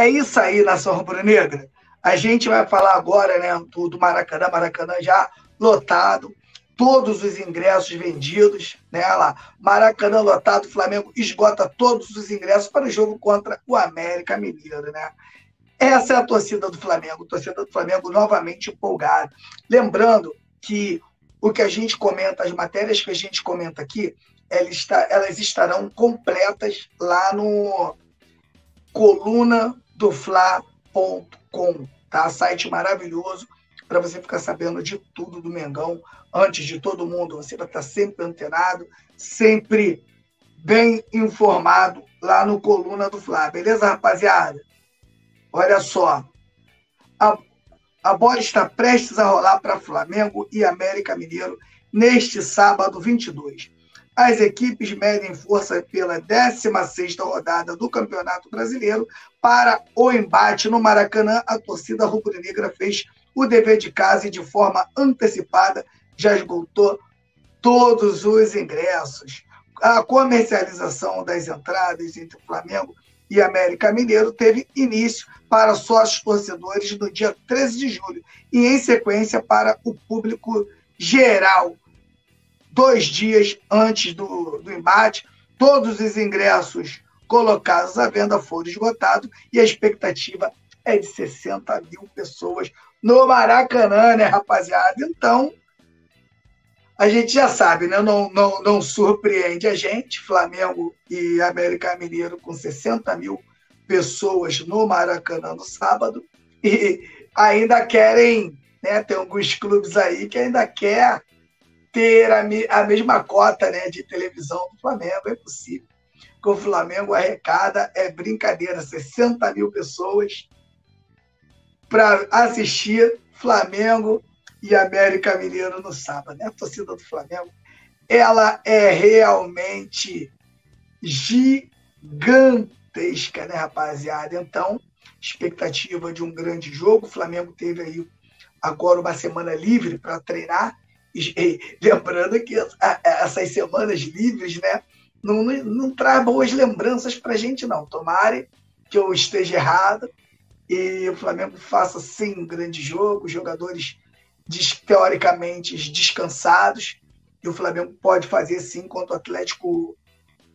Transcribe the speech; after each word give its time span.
É 0.00 0.08
isso 0.08 0.40
aí, 0.40 0.62
nação 0.62 0.94
rubro-negra. 0.94 1.68
A 2.02 2.16
gente 2.16 2.48
vai 2.48 2.66
falar 2.66 2.94
agora 2.94 3.38
né, 3.38 3.50
do, 3.68 3.98
Maracanã, 3.98 4.48
Maracanã 4.50 4.94
já 5.00 5.30
lotado, 5.58 6.34
todos 6.74 7.22
os 7.22 7.38
ingressos 7.38 7.90
vendidos, 7.90 8.78
né? 8.90 9.06
Lá, 9.14 9.36
Maracanã 9.58 10.22
lotado, 10.22 10.66
Flamengo 10.70 11.12
esgota 11.14 11.68
todos 11.68 12.16
os 12.16 12.30
ingressos 12.30 12.68
para 12.68 12.86
o 12.86 12.90
jogo 12.90 13.18
contra 13.18 13.60
o 13.66 13.76
América 13.76 14.38
Mineiro, 14.38 14.90
né? 14.90 15.10
Essa 15.80 16.12
é 16.12 16.16
a 16.18 16.26
torcida 16.26 16.70
do 16.70 16.76
Flamengo, 16.76 17.24
torcida 17.24 17.64
do 17.64 17.72
Flamengo 17.72 18.10
novamente 18.10 18.70
empolgada. 18.70 19.34
Lembrando 19.68 20.36
que 20.60 21.00
o 21.40 21.50
que 21.50 21.62
a 21.62 21.68
gente 21.68 21.96
comenta, 21.96 22.42
as 22.42 22.52
matérias 22.52 23.00
que 23.00 23.10
a 23.10 23.14
gente 23.14 23.42
comenta 23.42 23.80
aqui, 23.80 24.14
elas 24.50 25.38
estarão 25.38 25.88
completas 25.88 26.90
lá 27.00 27.32
no 27.32 27.96
coluna 28.92 29.74
do 29.96 30.12
Fla.com, 30.12 31.88
tá? 32.10 32.28
Site 32.28 32.68
maravilhoso 32.68 33.48
para 33.88 34.00
você 34.00 34.20
ficar 34.20 34.38
sabendo 34.38 34.82
de 34.82 34.98
tudo 35.14 35.40
do 35.40 35.48
Mengão 35.48 36.02
antes 36.34 36.66
de 36.66 36.78
todo 36.78 37.06
mundo. 37.06 37.36
Você 37.36 37.56
vai 37.56 37.66
estar 37.66 37.80
sempre 37.80 38.26
antenado, 38.26 38.86
sempre 39.16 40.04
bem 40.62 41.02
informado 41.10 42.04
lá 42.20 42.44
no 42.44 42.60
coluna 42.60 43.08
do 43.08 43.18
Fla, 43.18 43.50
beleza, 43.50 43.88
rapaziada? 43.88 44.60
Olha 45.52 45.80
só, 45.80 46.24
a, 47.18 47.38
a 48.04 48.14
bola 48.14 48.38
está 48.38 48.68
prestes 48.68 49.18
a 49.18 49.24
rolar 49.24 49.60
para 49.60 49.80
Flamengo 49.80 50.48
e 50.52 50.64
América 50.64 51.16
Mineiro 51.16 51.58
neste 51.92 52.40
sábado 52.40 53.00
22. 53.00 53.70
As 54.14 54.40
equipes 54.40 54.92
medem 54.92 55.34
força 55.34 55.82
pela 55.82 56.20
16ª 56.20 57.24
rodada 57.24 57.76
do 57.76 57.88
Campeonato 57.88 58.50
Brasileiro. 58.50 59.08
Para 59.40 59.82
o 59.96 60.12
embate 60.12 60.68
no 60.68 60.78
Maracanã, 60.78 61.42
a 61.46 61.58
torcida 61.58 62.06
rubro-negra 62.06 62.70
fez 62.70 63.04
o 63.34 63.46
dever 63.46 63.78
de 63.78 63.90
casa 63.90 64.26
e 64.26 64.30
de 64.30 64.44
forma 64.44 64.86
antecipada 64.96 65.84
já 66.16 66.36
esgotou 66.36 66.98
todos 67.62 68.24
os 68.24 68.54
ingressos. 68.54 69.42
A 69.80 70.02
comercialização 70.02 71.24
das 71.24 71.48
entradas 71.48 72.16
entre 72.16 72.38
Flamengo 72.46 72.94
e 73.30 73.40
América 73.40 73.92
Mineiro 73.92 74.32
teve 74.32 74.66
início 74.74 75.26
para 75.48 75.74
sócios 75.74 76.22
torcedores 76.22 76.98
no 76.98 77.10
dia 77.10 77.34
13 77.46 77.78
de 77.78 77.88
julho 77.88 78.24
e, 78.52 78.66
em 78.66 78.78
sequência, 78.78 79.40
para 79.40 79.78
o 79.84 79.94
público 79.94 80.66
geral 80.98 81.76
dois 82.72 83.04
dias 83.04 83.58
antes 83.70 84.14
do, 84.14 84.60
do 84.62 84.72
embate, 84.72 85.26
todos 85.58 86.00
os 86.00 86.16
ingressos 86.16 87.00
colocados 87.26 87.98
à 87.98 88.08
venda 88.08 88.38
foram 88.38 88.68
esgotados 88.68 89.30
e 89.52 89.60
a 89.60 89.64
expectativa 89.64 90.52
é 90.84 90.98
de 90.98 91.06
60 91.06 91.80
mil 91.82 92.08
pessoas 92.14 92.70
no 93.02 93.26
Maracanã, 93.26 94.16
né, 94.16 94.24
rapaziada? 94.24 94.94
Então, 95.00 95.52
a 97.00 97.08
gente 97.08 97.32
já 97.32 97.48
sabe, 97.48 97.86
né? 97.86 98.02
Não, 98.02 98.30
não, 98.30 98.60
não 98.60 98.82
surpreende 98.82 99.66
a 99.66 99.74
gente, 99.74 100.20
Flamengo 100.20 100.94
e 101.08 101.40
América 101.40 101.96
Mineiro 101.96 102.36
com 102.36 102.52
60 102.52 103.16
mil 103.16 103.42
pessoas 103.88 104.60
no 104.60 104.86
Maracanã 104.86 105.54
no 105.54 105.64
sábado 105.64 106.22
e 106.62 107.00
ainda 107.34 107.86
querem, 107.86 108.52
né? 108.82 109.02
Tem 109.02 109.16
alguns 109.16 109.54
clubes 109.54 109.96
aí 109.96 110.28
que 110.28 110.38
ainda 110.38 110.66
quer 110.66 111.22
ter 111.90 112.30
a, 112.30 112.42
a 112.68 112.84
mesma 112.84 113.24
cota 113.24 113.70
né, 113.70 113.88
de 113.88 114.02
televisão 114.02 114.68
do 114.70 114.78
Flamengo. 114.78 115.22
É 115.26 115.34
possível. 115.34 115.88
Que 116.42 116.50
o 116.50 116.56
Flamengo 116.56 117.14
arrecada 117.14 117.90
é 117.96 118.12
brincadeira, 118.12 118.82
60 118.82 119.54
mil 119.54 119.72
pessoas 119.72 120.50
para 121.88 122.28
assistir 122.30 123.18
Flamengo 123.32 124.22
e 124.62 124.74
América 124.74 125.36
Mineiro 125.38 125.80
no 125.80 125.92
sábado. 125.92 126.38
Né? 126.38 126.46
A 126.46 126.50
torcida 126.50 126.96
do 126.96 127.02
Flamengo 127.02 127.50
ela 128.08 128.60
é 128.64 128.90
realmente 128.90 130.32
gigantesca, 131.00 131.76
né, 133.46 133.54
rapaziada? 133.54 134.40
Então, 134.40 134.80
expectativa 135.20 136.12
de 136.12 136.24
um 136.24 136.32
grande 136.32 136.72
jogo. 136.72 137.06
O 137.06 137.10
Flamengo 137.10 137.52
teve 137.52 137.82
aí 137.82 138.04
agora 138.60 139.00
uma 139.00 139.14
semana 139.14 139.54
livre 139.54 139.96
para 139.96 140.18
treinar 140.18 140.76
lembrando 141.82 142.38
que 142.44 142.54
essas 143.04 143.50
semanas 143.50 144.00
livres, 144.00 144.60
né, 144.60 144.82
não, 145.22 145.42
não, 145.42 145.64
não 145.64 145.94
traz 145.94 146.24
boas 146.24 146.52
lembranças 146.52 147.16
para 147.16 147.34
a 147.34 147.36
gente, 147.36 147.66
não. 147.66 147.86
Tomare 147.86 148.48
que 148.88 148.98
eu 148.98 149.12
esteja 149.12 149.56
errado 149.56 150.08
e 150.68 151.08
o 151.08 151.16
Flamengo 151.16 151.56
faça 151.56 152.00
sim 152.00 152.34
um 152.38 152.46
grande 152.46 152.80
jogo, 152.80 153.28
jogadores 153.28 153.98
teoricamente 154.58 155.76
descansados, 155.90 157.00
e 157.42 157.48
o 157.48 157.52
Flamengo 157.52 157.94
pode 158.02 158.26
fazer 158.26 158.60
sim 158.60 158.86
contra 158.86 159.14
o 159.14 159.16
Atlético, 159.16 159.96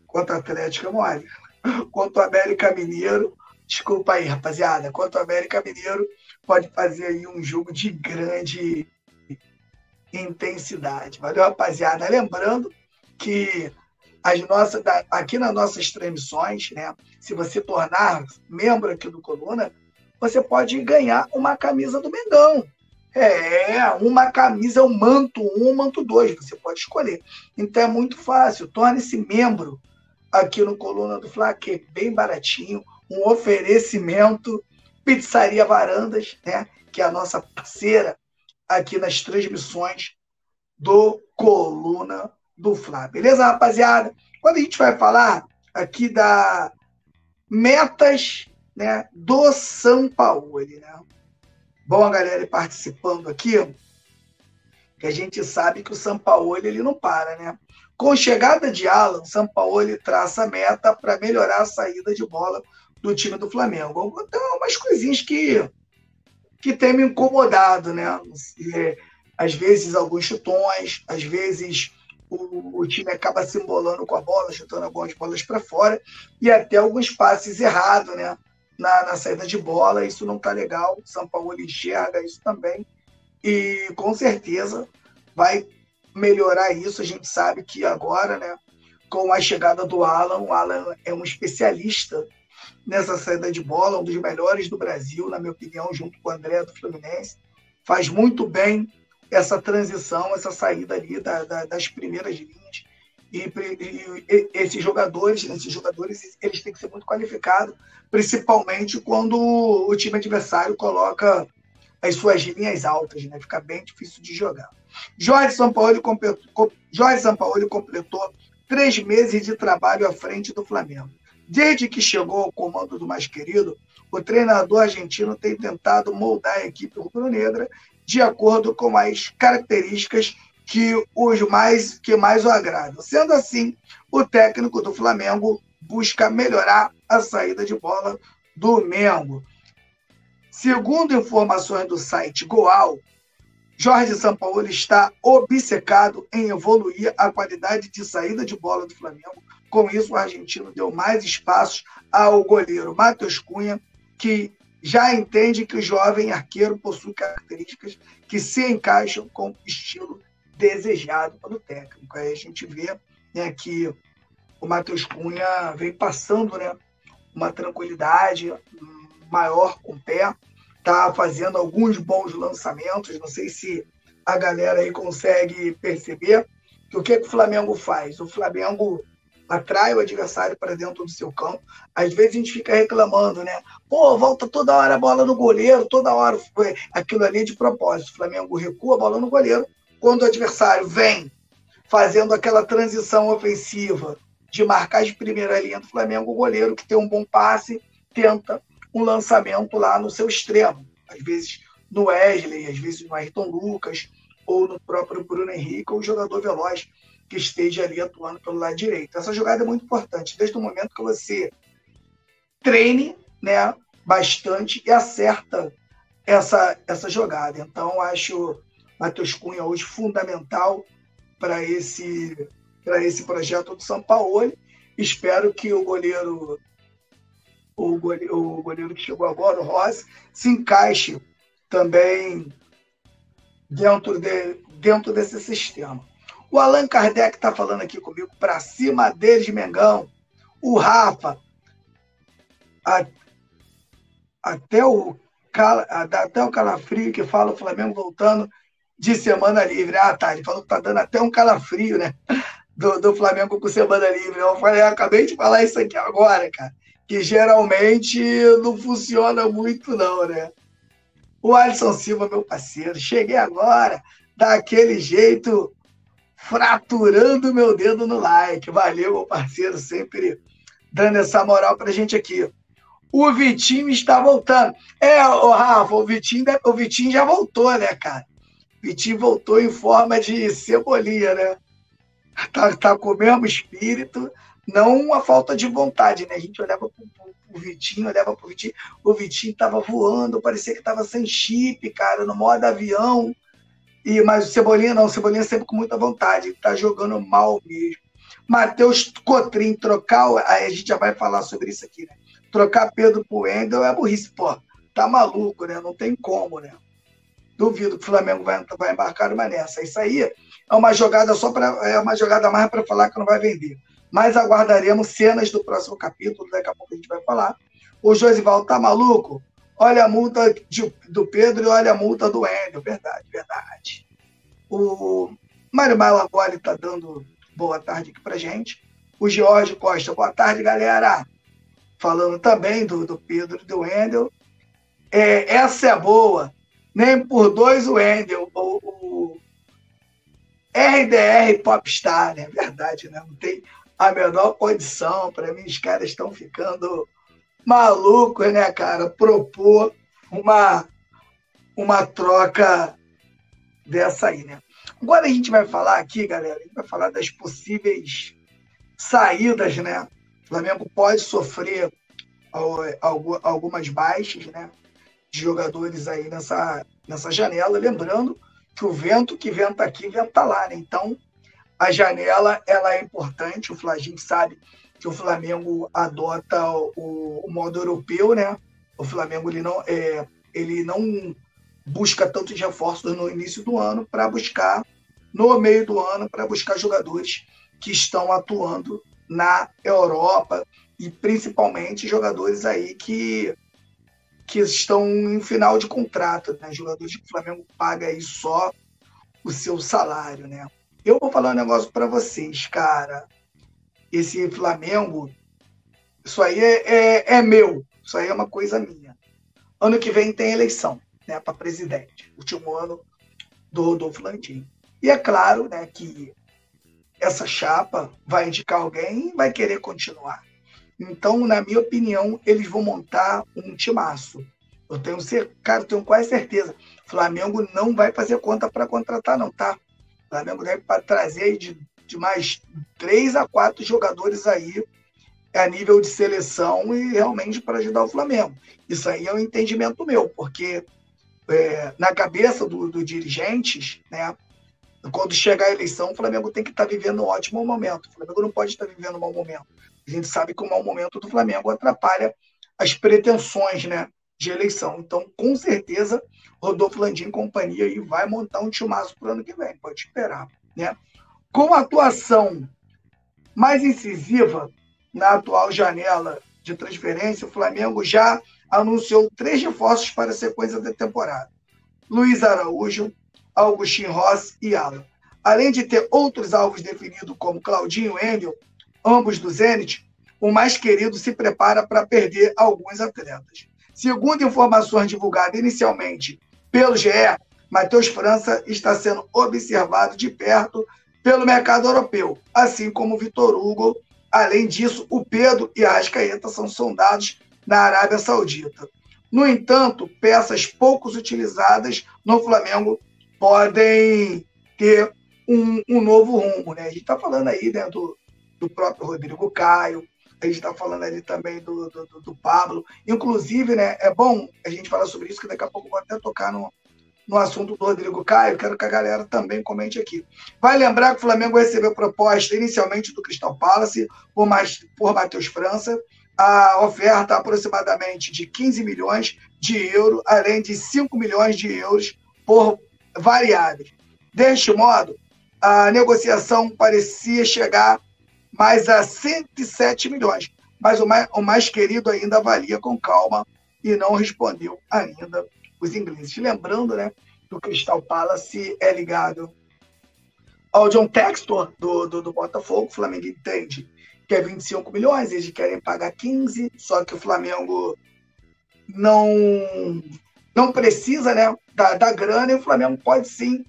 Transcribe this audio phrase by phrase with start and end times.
[0.05, 1.27] contra o Atlético é mole,
[1.91, 3.35] contra o América Mineiro.
[3.65, 4.91] Desculpa aí, rapaziada.
[4.91, 6.07] Contra o América Mineiro,
[6.45, 8.87] pode fazer aí um jogo de grande
[10.13, 11.19] intensidade.
[11.19, 12.07] Valeu, rapaziada?
[12.07, 12.71] Lembrando
[13.17, 13.71] que
[14.23, 19.71] as nossas, aqui nas nossas transmissões, né, se você tornar membro aqui do Coluna,
[20.19, 22.65] você pode ganhar uma camisa do Mengão.
[23.17, 27.21] É, uma camisa, um manto um, um manto dois, você pode escolher.
[27.57, 29.79] Então é muito fácil, torne-se membro
[30.29, 34.61] aqui no Coluna do Fla, que é bem baratinho, um oferecimento,
[35.05, 38.17] Pizzaria Varandas, né, que é a nossa parceira
[38.67, 40.15] aqui nas transmissões
[40.77, 43.07] do Coluna do Fla.
[43.07, 44.13] Beleza, rapaziada?
[44.41, 46.69] Quando a gente vai falar aqui da
[47.49, 50.99] metas né, do São Paulo, né?
[51.87, 53.53] Bom, a galera participando aqui,
[54.99, 57.59] que a gente sabe que o São Paulo ele não para, né?
[57.95, 59.21] Com chegada de Alan,
[59.53, 62.61] Paulo traça a meta para melhorar a saída de bola
[63.01, 64.15] do time do Flamengo.
[64.27, 65.69] Então, umas coisinhas que
[66.59, 68.19] que tem me incomodado, né?
[68.73, 68.97] É,
[69.37, 71.91] às vezes alguns chutões, às vezes
[72.27, 76.01] o, o, time acaba se embolando com a bola, chutando algumas bolas para fora,
[76.41, 78.35] e até alguns passes errados, né?
[78.77, 81.01] Na, na saída de bola, isso não está legal.
[81.05, 82.85] São Paulo enxerga isso também.
[83.43, 84.87] E com certeza
[85.35, 85.65] vai
[86.15, 87.01] melhorar isso.
[87.01, 88.55] A gente sabe que agora, né,
[89.09, 92.25] com a chegada do Alan, o Alan é um especialista
[92.85, 96.31] nessa saída de bola, um dos melhores do Brasil, na minha opinião, junto com o
[96.31, 97.37] André do Fluminense.
[97.83, 98.91] Faz muito bem
[99.31, 102.83] essa transição, essa saída ali da, da, das primeiras linhas.
[103.31, 107.75] E, e, e, esses jogadores, esses jogadores, eles têm que ser muito qualificados,
[108.09, 111.47] principalmente quando o time adversário coloca
[112.01, 113.39] as suas linhas altas, né?
[113.39, 114.69] Fica bem difícil de jogar.
[115.17, 118.33] Jorge Sampaoli completou, Jorge Sampaoli completou
[118.67, 121.09] três meses de trabalho à frente do Flamengo.
[121.47, 123.77] Desde que chegou ao comando do mais querido,
[124.11, 127.69] o treinador argentino tem tentado moldar a equipe rubro-negra
[128.05, 133.01] de acordo com as características que os mais que mais o agradam.
[133.01, 133.77] Sendo assim,
[134.11, 138.19] o técnico do Flamengo busca melhorar a saída de bola
[138.55, 139.43] do Mengo.
[140.51, 142.97] Segundo informações do site Goal,
[143.77, 149.43] Jorge Sampaoli está obcecado em evoluir a qualidade de saída de bola do Flamengo.
[149.69, 153.79] Com isso, o argentino deu mais espaços ao goleiro Matheus Cunha,
[154.17, 160.21] que já entende que o jovem arqueiro possui características que se encaixam com o estilo
[160.57, 162.17] desejado pelo técnico.
[162.17, 162.97] Aí a gente vê
[163.33, 163.93] né, que
[164.61, 166.73] o Matheus Cunha vem passando né,
[167.35, 168.53] uma tranquilidade
[169.29, 170.33] maior com o pé,
[170.77, 173.19] está fazendo alguns bons lançamentos.
[173.19, 173.85] Não sei se
[174.25, 176.47] a galera aí consegue perceber
[176.89, 178.19] que o que, que o Flamengo faz.
[178.19, 179.03] O Flamengo
[179.47, 181.61] atrai o adversário para dentro do seu campo.
[181.93, 183.61] Às vezes a gente fica reclamando, né?
[183.89, 186.39] Pô, volta toda hora a bola no goleiro, toda hora
[186.91, 188.11] aquilo ali é de propósito.
[188.11, 189.65] O Flamengo recua a bola no goleiro.
[190.05, 191.31] Quando o adversário vem
[191.89, 194.15] fazendo aquela transição ofensiva
[194.51, 197.81] de marcar de primeira linha do Flamengo, o goleiro que tem um bom passe
[198.13, 198.61] tenta
[198.93, 200.85] um lançamento lá no seu extremo.
[201.09, 201.59] Às vezes
[201.89, 204.07] no Wesley, às vezes no Ayrton Lucas,
[204.45, 206.87] ou no próprio Bruno Henrique, ou o jogador veloz
[207.27, 209.17] que esteja ali atuando pelo lado direito.
[209.17, 211.51] Essa jogada é muito importante, desde o momento que você
[212.61, 213.73] treine né,
[214.05, 215.73] bastante e acerta
[216.27, 217.59] essa, essa jogada.
[217.59, 218.63] Então, acho
[218.99, 220.85] Matheus Cunha hoje fundamental
[221.39, 222.47] para esse
[222.85, 224.53] para esse projeto do São Paulo.
[224.95, 226.59] Espero que o goleiro,
[227.75, 231.19] o goleiro, o goleiro que chegou agora, o Rossi, se encaixe
[231.67, 232.53] também
[233.69, 236.07] dentro, de, dentro desse sistema.
[236.51, 240.07] O Allan Kardec está falando aqui comigo, para cima deles, Mengão.
[240.61, 241.37] O Rafa,
[242.85, 243.05] a,
[244.41, 245.17] até, o,
[245.89, 248.47] até o Calafrio que fala o Flamengo voltando
[248.97, 249.97] de semana livre.
[249.97, 250.33] Ah, tá.
[250.33, 252.13] Ele falou que tá dando até um calafrio, né?
[252.75, 254.39] do, do Flamengo com semana livre.
[254.39, 256.73] Eu falei, eu acabei de falar isso aqui agora, cara,
[257.07, 258.19] que geralmente
[258.61, 260.51] não funciona muito, não, né?
[261.41, 264.01] O Alisson Silva, meu parceiro, cheguei agora,
[264.35, 265.71] daquele jeito,
[266.35, 268.71] fraturando meu dedo no like.
[268.71, 270.39] Valeu, meu parceiro, sempre
[270.91, 272.49] dando essa moral pra gente aqui.
[273.11, 274.73] O Vitinho está voltando.
[274.99, 278.25] É, o Rafa, o Vitinho, o Vitinho já voltou, né, cara?
[278.85, 281.57] Vitinho voltou em forma de cebolinha, né?
[282.51, 284.29] tá, tá com o mesmo espírito,
[284.67, 286.35] não uma falta de vontade, né?
[286.35, 290.75] A gente olhava pro, pro, pro Vitinho, olhava pro Vitinho, o Vitinho tava voando, parecia
[290.75, 293.35] que tava sem chip, cara, no modo avião.
[294.05, 298.03] E, mas o Cebolinha não, o Cebolinha sempre com muita vontade, tá jogando mal mesmo.
[298.47, 302.15] Matheus Cotrim, trocar, aí a gente já vai falar sobre isso aqui, né?
[302.51, 304.55] Trocar Pedro pro Wendel é burrice, pô.
[304.93, 305.81] Tá maluco, né?
[305.81, 306.71] Não tem como, né?
[307.57, 309.81] Duvido que o Flamengo vai, vai embarcar uma nessa.
[309.81, 313.25] Isso aí é uma jogada só para é uma jogada mais para falar que não
[313.25, 313.77] vai vender.
[314.11, 317.55] Mas aguardaremos cenas do próximo capítulo, daqui a pouco a gente vai falar.
[318.01, 319.41] O Josival tá maluco?
[319.77, 322.81] Olha a multa de, do Pedro e olha a multa do Hélio.
[322.81, 324.07] Verdade, verdade.
[324.69, 325.33] O
[325.71, 328.81] Mário Malagoli tá dando boa tarde aqui pra gente.
[329.19, 331.25] O Jorge Costa, boa tarde, galera.
[331.97, 334.31] Falando também do, do Pedro e do Wendel.
[335.11, 336.53] É, essa é boa
[336.95, 339.37] nem por dois o Wendel, o, o
[340.73, 342.47] RDR Popstar, né?
[342.47, 343.21] Verdade, né?
[343.27, 343.61] Não tem
[343.99, 345.31] a menor condição.
[345.33, 347.05] Para mim, os caras estão ficando
[347.65, 349.09] malucos, né, cara?
[349.09, 349.93] Propor
[350.31, 350.87] uma,
[351.75, 352.97] uma troca
[353.85, 354.61] dessa aí, né?
[355.01, 358.33] Agora a gente vai falar aqui, galera, a gente vai falar das possíveis
[358.97, 360.07] saídas, né?
[360.45, 361.91] O Flamengo pode sofrer
[363.41, 364.71] algumas baixas, né?
[365.35, 368.39] De jogadores aí nessa, nessa janela, lembrando
[368.73, 370.75] que o vento que venta aqui, venta lá, né?
[370.75, 371.17] Então,
[371.77, 374.57] a janela ela é importante, o Flamengo sabe
[374.97, 378.57] que o Flamengo adota o, o, modo europeu, né?
[378.97, 381.35] O Flamengo ele não, é, ele não
[381.85, 384.85] busca tantos reforços no início do ano para buscar,
[385.33, 387.45] no meio do ano, para buscar jogadores
[387.81, 390.65] que estão atuando na Europa
[390.97, 393.53] e principalmente jogadores aí que
[394.45, 396.71] que estão em final de contrato, né?
[396.71, 398.71] Jogadores que o Flamengo paga aí só
[399.43, 400.65] o seu salário, né?
[401.03, 403.27] Eu vou falar um negócio para vocês, cara.
[404.11, 405.29] Esse Flamengo,
[406.23, 409.15] isso aí é, é, é, meu, isso aí é uma coisa minha.
[409.79, 412.33] Ano que vem tem eleição, né, para presidente.
[412.37, 413.01] Último ano
[413.71, 414.65] do Rodolfo Landim.
[415.01, 416.33] E é claro, né, que
[417.19, 420.43] essa chapa vai indicar alguém e vai querer continuar.
[420.99, 424.45] Então, na minha opinião, eles vão montar um timaço.
[424.89, 426.75] Eu tenho, eu tenho quase certeza.
[427.05, 429.77] Flamengo não vai fazer conta para contratar, não, tá?
[430.25, 432.61] O Flamengo deve trazer de, de mais
[432.97, 434.83] três a quatro jogadores aí
[435.53, 438.55] a nível de seleção e realmente para ajudar o Flamengo.
[438.87, 440.83] Isso aí é um entendimento meu, porque
[441.47, 444.35] é, na cabeça dos do dirigentes, né,
[445.11, 448.07] quando chegar a eleição, o Flamengo tem que estar tá vivendo um ótimo momento.
[448.07, 449.65] O Flamengo não pode estar tá vivendo um mau momento.
[450.07, 452.33] A gente sabe que o mau momento do Flamengo atrapalha
[452.77, 454.07] as pretensões né,
[454.37, 454.99] de eleição.
[454.99, 456.21] Então, com certeza,
[456.61, 460.01] Rodolfo Landim e companhia aí vai montar um timaço para o ano que vem, pode
[460.01, 460.47] esperar.
[460.75, 460.95] Né?
[461.51, 462.67] Com a atuação
[463.55, 464.69] mais incisiva
[465.13, 470.93] na atual janela de transferência, o Flamengo já anunciou três reforços para a sequência da
[470.93, 471.49] temporada.
[472.09, 473.11] Luiz Araújo,
[473.55, 475.05] Augustin Ross e Alan.
[475.43, 478.53] Além de ter outros alvos definidos como Claudinho e Endel,
[479.05, 480.03] ambos do Zenit,
[480.41, 483.67] o mais querido se prepara para perder alguns atletas.
[483.93, 486.39] Segundo informações divulgadas inicialmente
[486.71, 487.09] pelo GE,
[487.69, 490.85] Matheus França está sendo observado de perto
[491.23, 493.95] pelo mercado europeu, assim como Vitor Hugo.
[494.31, 498.87] Além disso, o Pedro e a Arrascaeta são sondados na Arábia Saudita.
[499.31, 502.99] No entanto, peças poucos utilizadas no Flamengo
[503.39, 504.45] podem
[504.77, 505.11] ter
[505.47, 506.73] um, um novo rumo.
[506.73, 506.83] Né?
[506.83, 507.89] A gente está falando aí né,
[508.65, 510.03] do próprio Rodrigo Caio,
[510.41, 512.83] a gente está falando ali também do, do, do, Pablo.
[513.07, 515.99] Inclusive, né, é bom a gente falar sobre isso, que daqui a pouco eu vou
[515.99, 516.73] até tocar no,
[517.27, 520.25] no assunto do Rodrigo Caio, quero que a galera também comente aqui.
[520.59, 525.45] Vai lembrar que o Flamengo recebeu proposta inicialmente do Crystal Palace por, mais, por Matheus
[525.45, 525.97] França,
[526.37, 532.77] a oferta aproximadamente de 15 milhões de euros, além de 5 milhões de euros por
[533.17, 533.93] variáveis.
[534.33, 535.15] Deste modo,
[535.61, 537.99] a negociação parecia chegar
[538.57, 543.45] mais a 107 milhões, mas o mais, o mais querido ainda avalia com calma
[543.83, 545.45] e não respondeu ainda
[545.81, 546.37] os ingleses.
[546.37, 547.11] Lembrando né,
[547.47, 549.51] que o Crystal Palace é ligado
[550.71, 553.89] ao John Textor, do, do, do Botafogo, o Flamengo entende
[554.27, 557.97] que é 25 milhões, eles querem pagar 15, só que o Flamengo
[558.89, 559.29] não
[560.55, 563.65] não precisa né, da, da grana e o Flamengo pode sim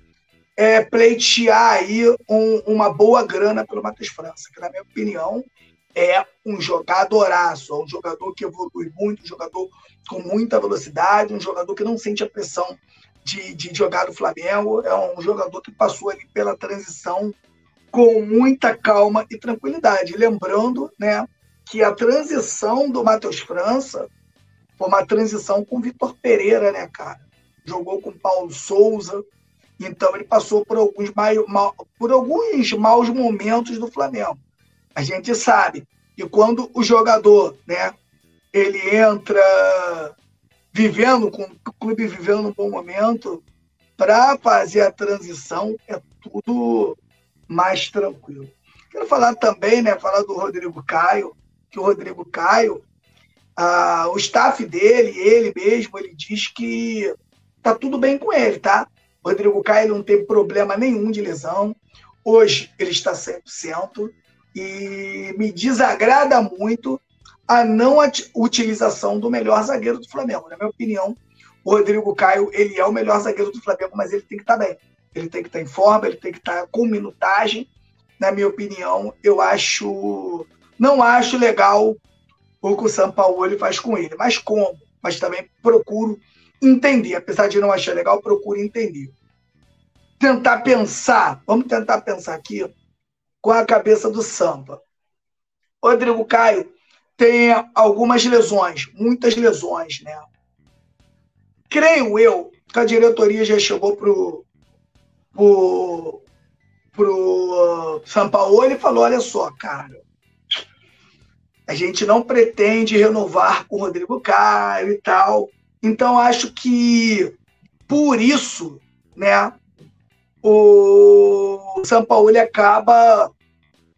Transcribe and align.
é, 0.56 0.82
pleitear 0.82 1.74
aí 1.74 2.08
um, 2.28 2.58
uma 2.66 2.92
boa 2.92 3.24
grana 3.26 3.66
pelo 3.66 3.82
Matheus 3.82 4.08
França, 4.08 4.48
que 4.52 4.60
na 4.60 4.70
minha 4.70 4.82
opinião 4.82 5.44
é 5.94 6.24
um 6.44 6.60
jogadoraço, 6.60 7.74
é 7.74 7.82
um 7.82 7.88
jogador 7.88 8.32
que 8.34 8.44
evolui 8.44 8.90
muito, 8.94 9.22
um 9.22 9.26
jogador 9.26 9.68
com 10.08 10.20
muita 10.20 10.60
velocidade, 10.60 11.34
um 11.34 11.40
jogador 11.40 11.74
que 11.74 11.84
não 11.84 11.98
sente 11.98 12.22
a 12.22 12.28
pressão 12.28 12.76
de, 13.24 13.54
de 13.54 13.74
jogar 13.74 14.06
no 14.06 14.12
Flamengo, 14.12 14.82
é 14.82 14.94
um 14.94 15.20
jogador 15.20 15.60
que 15.60 15.72
passou 15.72 16.10
ali 16.10 16.26
pela 16.32 16.56
transição 16.56 17.34
com 17.90 18.20
muita 18.20 18.76
calma 18.76 19.26
e 19.30 19.38
tranquilidade. 19.38 20.16
Lembrando 20.16 20.90
né, 20.98 21.26
que 21.64 21.82
a 21.82 21.92
transição 21.92 22.90
do 22.90 23.02
Matheus 23.02 23.40
França 23.40 24.08
foi 24.78 24.88
uma 24.88 25.04
transição 25.04 25.64
com 25.64 25.78
o 25.78 25.80
Vitor 25.80 26.14
Pereira, 26.20 26.70
né, 26.70 26.88
cara? 26.92 27.20
Jogou 27.64 28.00
com 28.00 28.12
Paulo 28.12 28.52
Souza. 28.52 29.24
Então 29.78 30.14
ele 30.14 30.24
passou 30.24 30.64
por 30.64 30.76
alguns, 30.76 31.10
mal, 31.46 31.74
por 31.98 32.10
alguns 32.10 32.72
maus 32.72 33.08
momentos 33.08 33.78
do 33.78 33.90
Flamengo. 33.90 34.38
A 34.94 35.02
gente 35.02 35.34
sabe 35.34 35.86
que 36.16 36.26
quando 36.28 36.70
o 36.72 36.82
jogador, 36.82 37.56
né, 37.66 37.92
ele 38.52 38.96
entra 38.96 40.14
vivendo, 40.72 41.30
com 41.30 41.42
o 41.42 41.72
clube 41.78 42.06
vivendo 42.06 42.48
um 42.48 42.52
bom 42.52 42.70
momento, 42.70 43.42
para 43.96 44.36
fazer 44.38 44.82
a 44.82 44.92
transição 44.92 45.76
é 45.88 46.00
tudo 46.20 46.96
mais 47.48 47.90
tranquilo. 47.90 48.48
Quero 48.90 49.06
falar 49.06 49.34
também, 49.34 49.82
né, 49.82 49.98
falar 49.98 50.22
do 50.22 50.34
Rodrigo 50.34 50.82
Caio, 50.82 51.36
que 51.70 51.78
o 51.78 51.82
Rodrigo 51.82 52.24
Caio, 52.24 52.82
ah, 53.54 54.08
o 54.12 54.16
staff 54.16 54.64
dele, 54.64 55.18
ele 55.18 55.52
mesmo, 55.54 55.98
ele 55.98 56.14
diz 56.14 56.48
que 56.48 57.14
tá 57.62 57.74
tudo 57.74 57.98
bem 57.98 58.18
com 58.18 58.32
ele, 58.32 58.58
tá? 58.58 58.86
Rodrigo 59.28 59.62
Caio 59.62 59.88
não 59.88 60.02
tem 60.02 60.24
problema 60.24 60.76
nenhum 60.76 61.10
de 61.10 61.20
lesão. 61.20 61.74
Hoje 62.24 62.72
ele 62.78 62.90
está 62.90 63.12
100% 63.12 64.10
e 64.54 65.34
me 65.38 65.52
desagrada 65.52 66.40
muito 66.40 67.00
a 67.46 67.64
não 67.64 67.98
utilização 68.34 69.20
do 69.20 69.30
melhor 69.30 69.62
zagueiro 69.62 69.98
do 69.98 70.08
Flamengo. 70.08 70.48
Na 70.48 70.56
minha 70.56 70.68
opinião, 70.68 71.16
o 71.64 71.70
Rodrigo 71.72 72.14
Caio 72.14 72.50
ele 72.52 72.78
é 72.78 72.84
o 72.84 72.92
melhor 72.92 73.20
zagueiro 73.20 73.52
do 73.52 73.62
Flamengo, 73.62 73.92
mas 73.94 74.12
ele 74.12 74.22
tem 74.22 74.38
que 74.38 74.44
estar 74.44 74.58
tá 74.58 74.64
bem 74.64 74.76
ele 75.16 75.30
tem 75.30 75.42
que 75.42 75.48
estar 75.48 75.60
em 75.60 75.66
forma, 75.66 76.06
ele 76.06 76.16
tem 76.16 76.30
que 76.30 76.38
estar 76.38 76.66
com 76.66 76.84
minutagem. 76.84 77.68
Na 78.20 78.30
minha 78.30 78.46
opinião, 78.46 79.14
eu 79.22 79.40
acho. 79.40 80.46
Não 80.78 81.02
acho 81.02 81.38
legal 81.38 81.96
o 82.60 82.76
que 82.76 82.84
o 82.84 82.88
São 82.88 83.10
Paulo 83.10 83.58
faz 83.58 83.80
com 83.80 83.96
ele, 83.96 84.14
mas 84.16 84.36
como? 84.36 84.78
Mas 85.02 85.18
também 85.18 85.48
procuro 85.62 86.18
entender. 86.60 87.14
Apesar 87.14 87.48
de 87.48 87.60
não 87.60 87.72
achar 87.72 87.94
legal, 87.94 88.20
procuro 88.20 88.60
entender. 88.60 89.10
Tentar 90.18 90.60
pensar, 90.60 91.42
vamos 91.46 91.66
tentar 91.66 92.00
pensar 92.00 92.34
aqui 92.34 92.64
com 93.40 93.50
a 93.50 93.64
cabeça 93.64 94.10
do 94.10 94.22
Sampa. 94.22 94.80
Rodrigo 95.82 96.24
Caio 96.24 96.72
tem 97.16 97.50
algumas 97.74 98.24
lesões, 98.24 98.90
muitas 98.94 99.36
lesões, 99.36 100.00
né? 100.02 100.18
Creio 101.68 102.18
eu 102.18 102.50
que 102.72 102.78
a 102.78 102.84
diretoria 102.84 103.44
já 103.44 103.58
chegou 103.58 103.96
pro 103.96 104.44
pro, 105.32 106.22
pro 106.92 108.02
São 108.06 108.28
Paulo, 108.28 108.64
ele 108.64 108.78
falou: 108.78 109.04
olha 109.04 109.20
só, 109.20 109.50
cara, 109.52 110.00
a 111.66 111.74
gente 111.74 112.06
não 112.06 112.22
pretende 112.22 112.96
renovar 112.96 113.66
com 113.66 113.76
o 113.76 113.80
Rodrigo 113.80 114.20
Caio 114.20 114.92
e 114.92 115.00
tal. 115.00 115.48
Então, 115.82 116.18
acho 116.18 116.52
que 116.52 117.34
por 117.86 118.20
isso, 118.20 118.80
né, 119.14 119.52
o 120.42 121.82
São 121.84 122.04
Paulo 122.04 122.36
acaba 122.38 123.30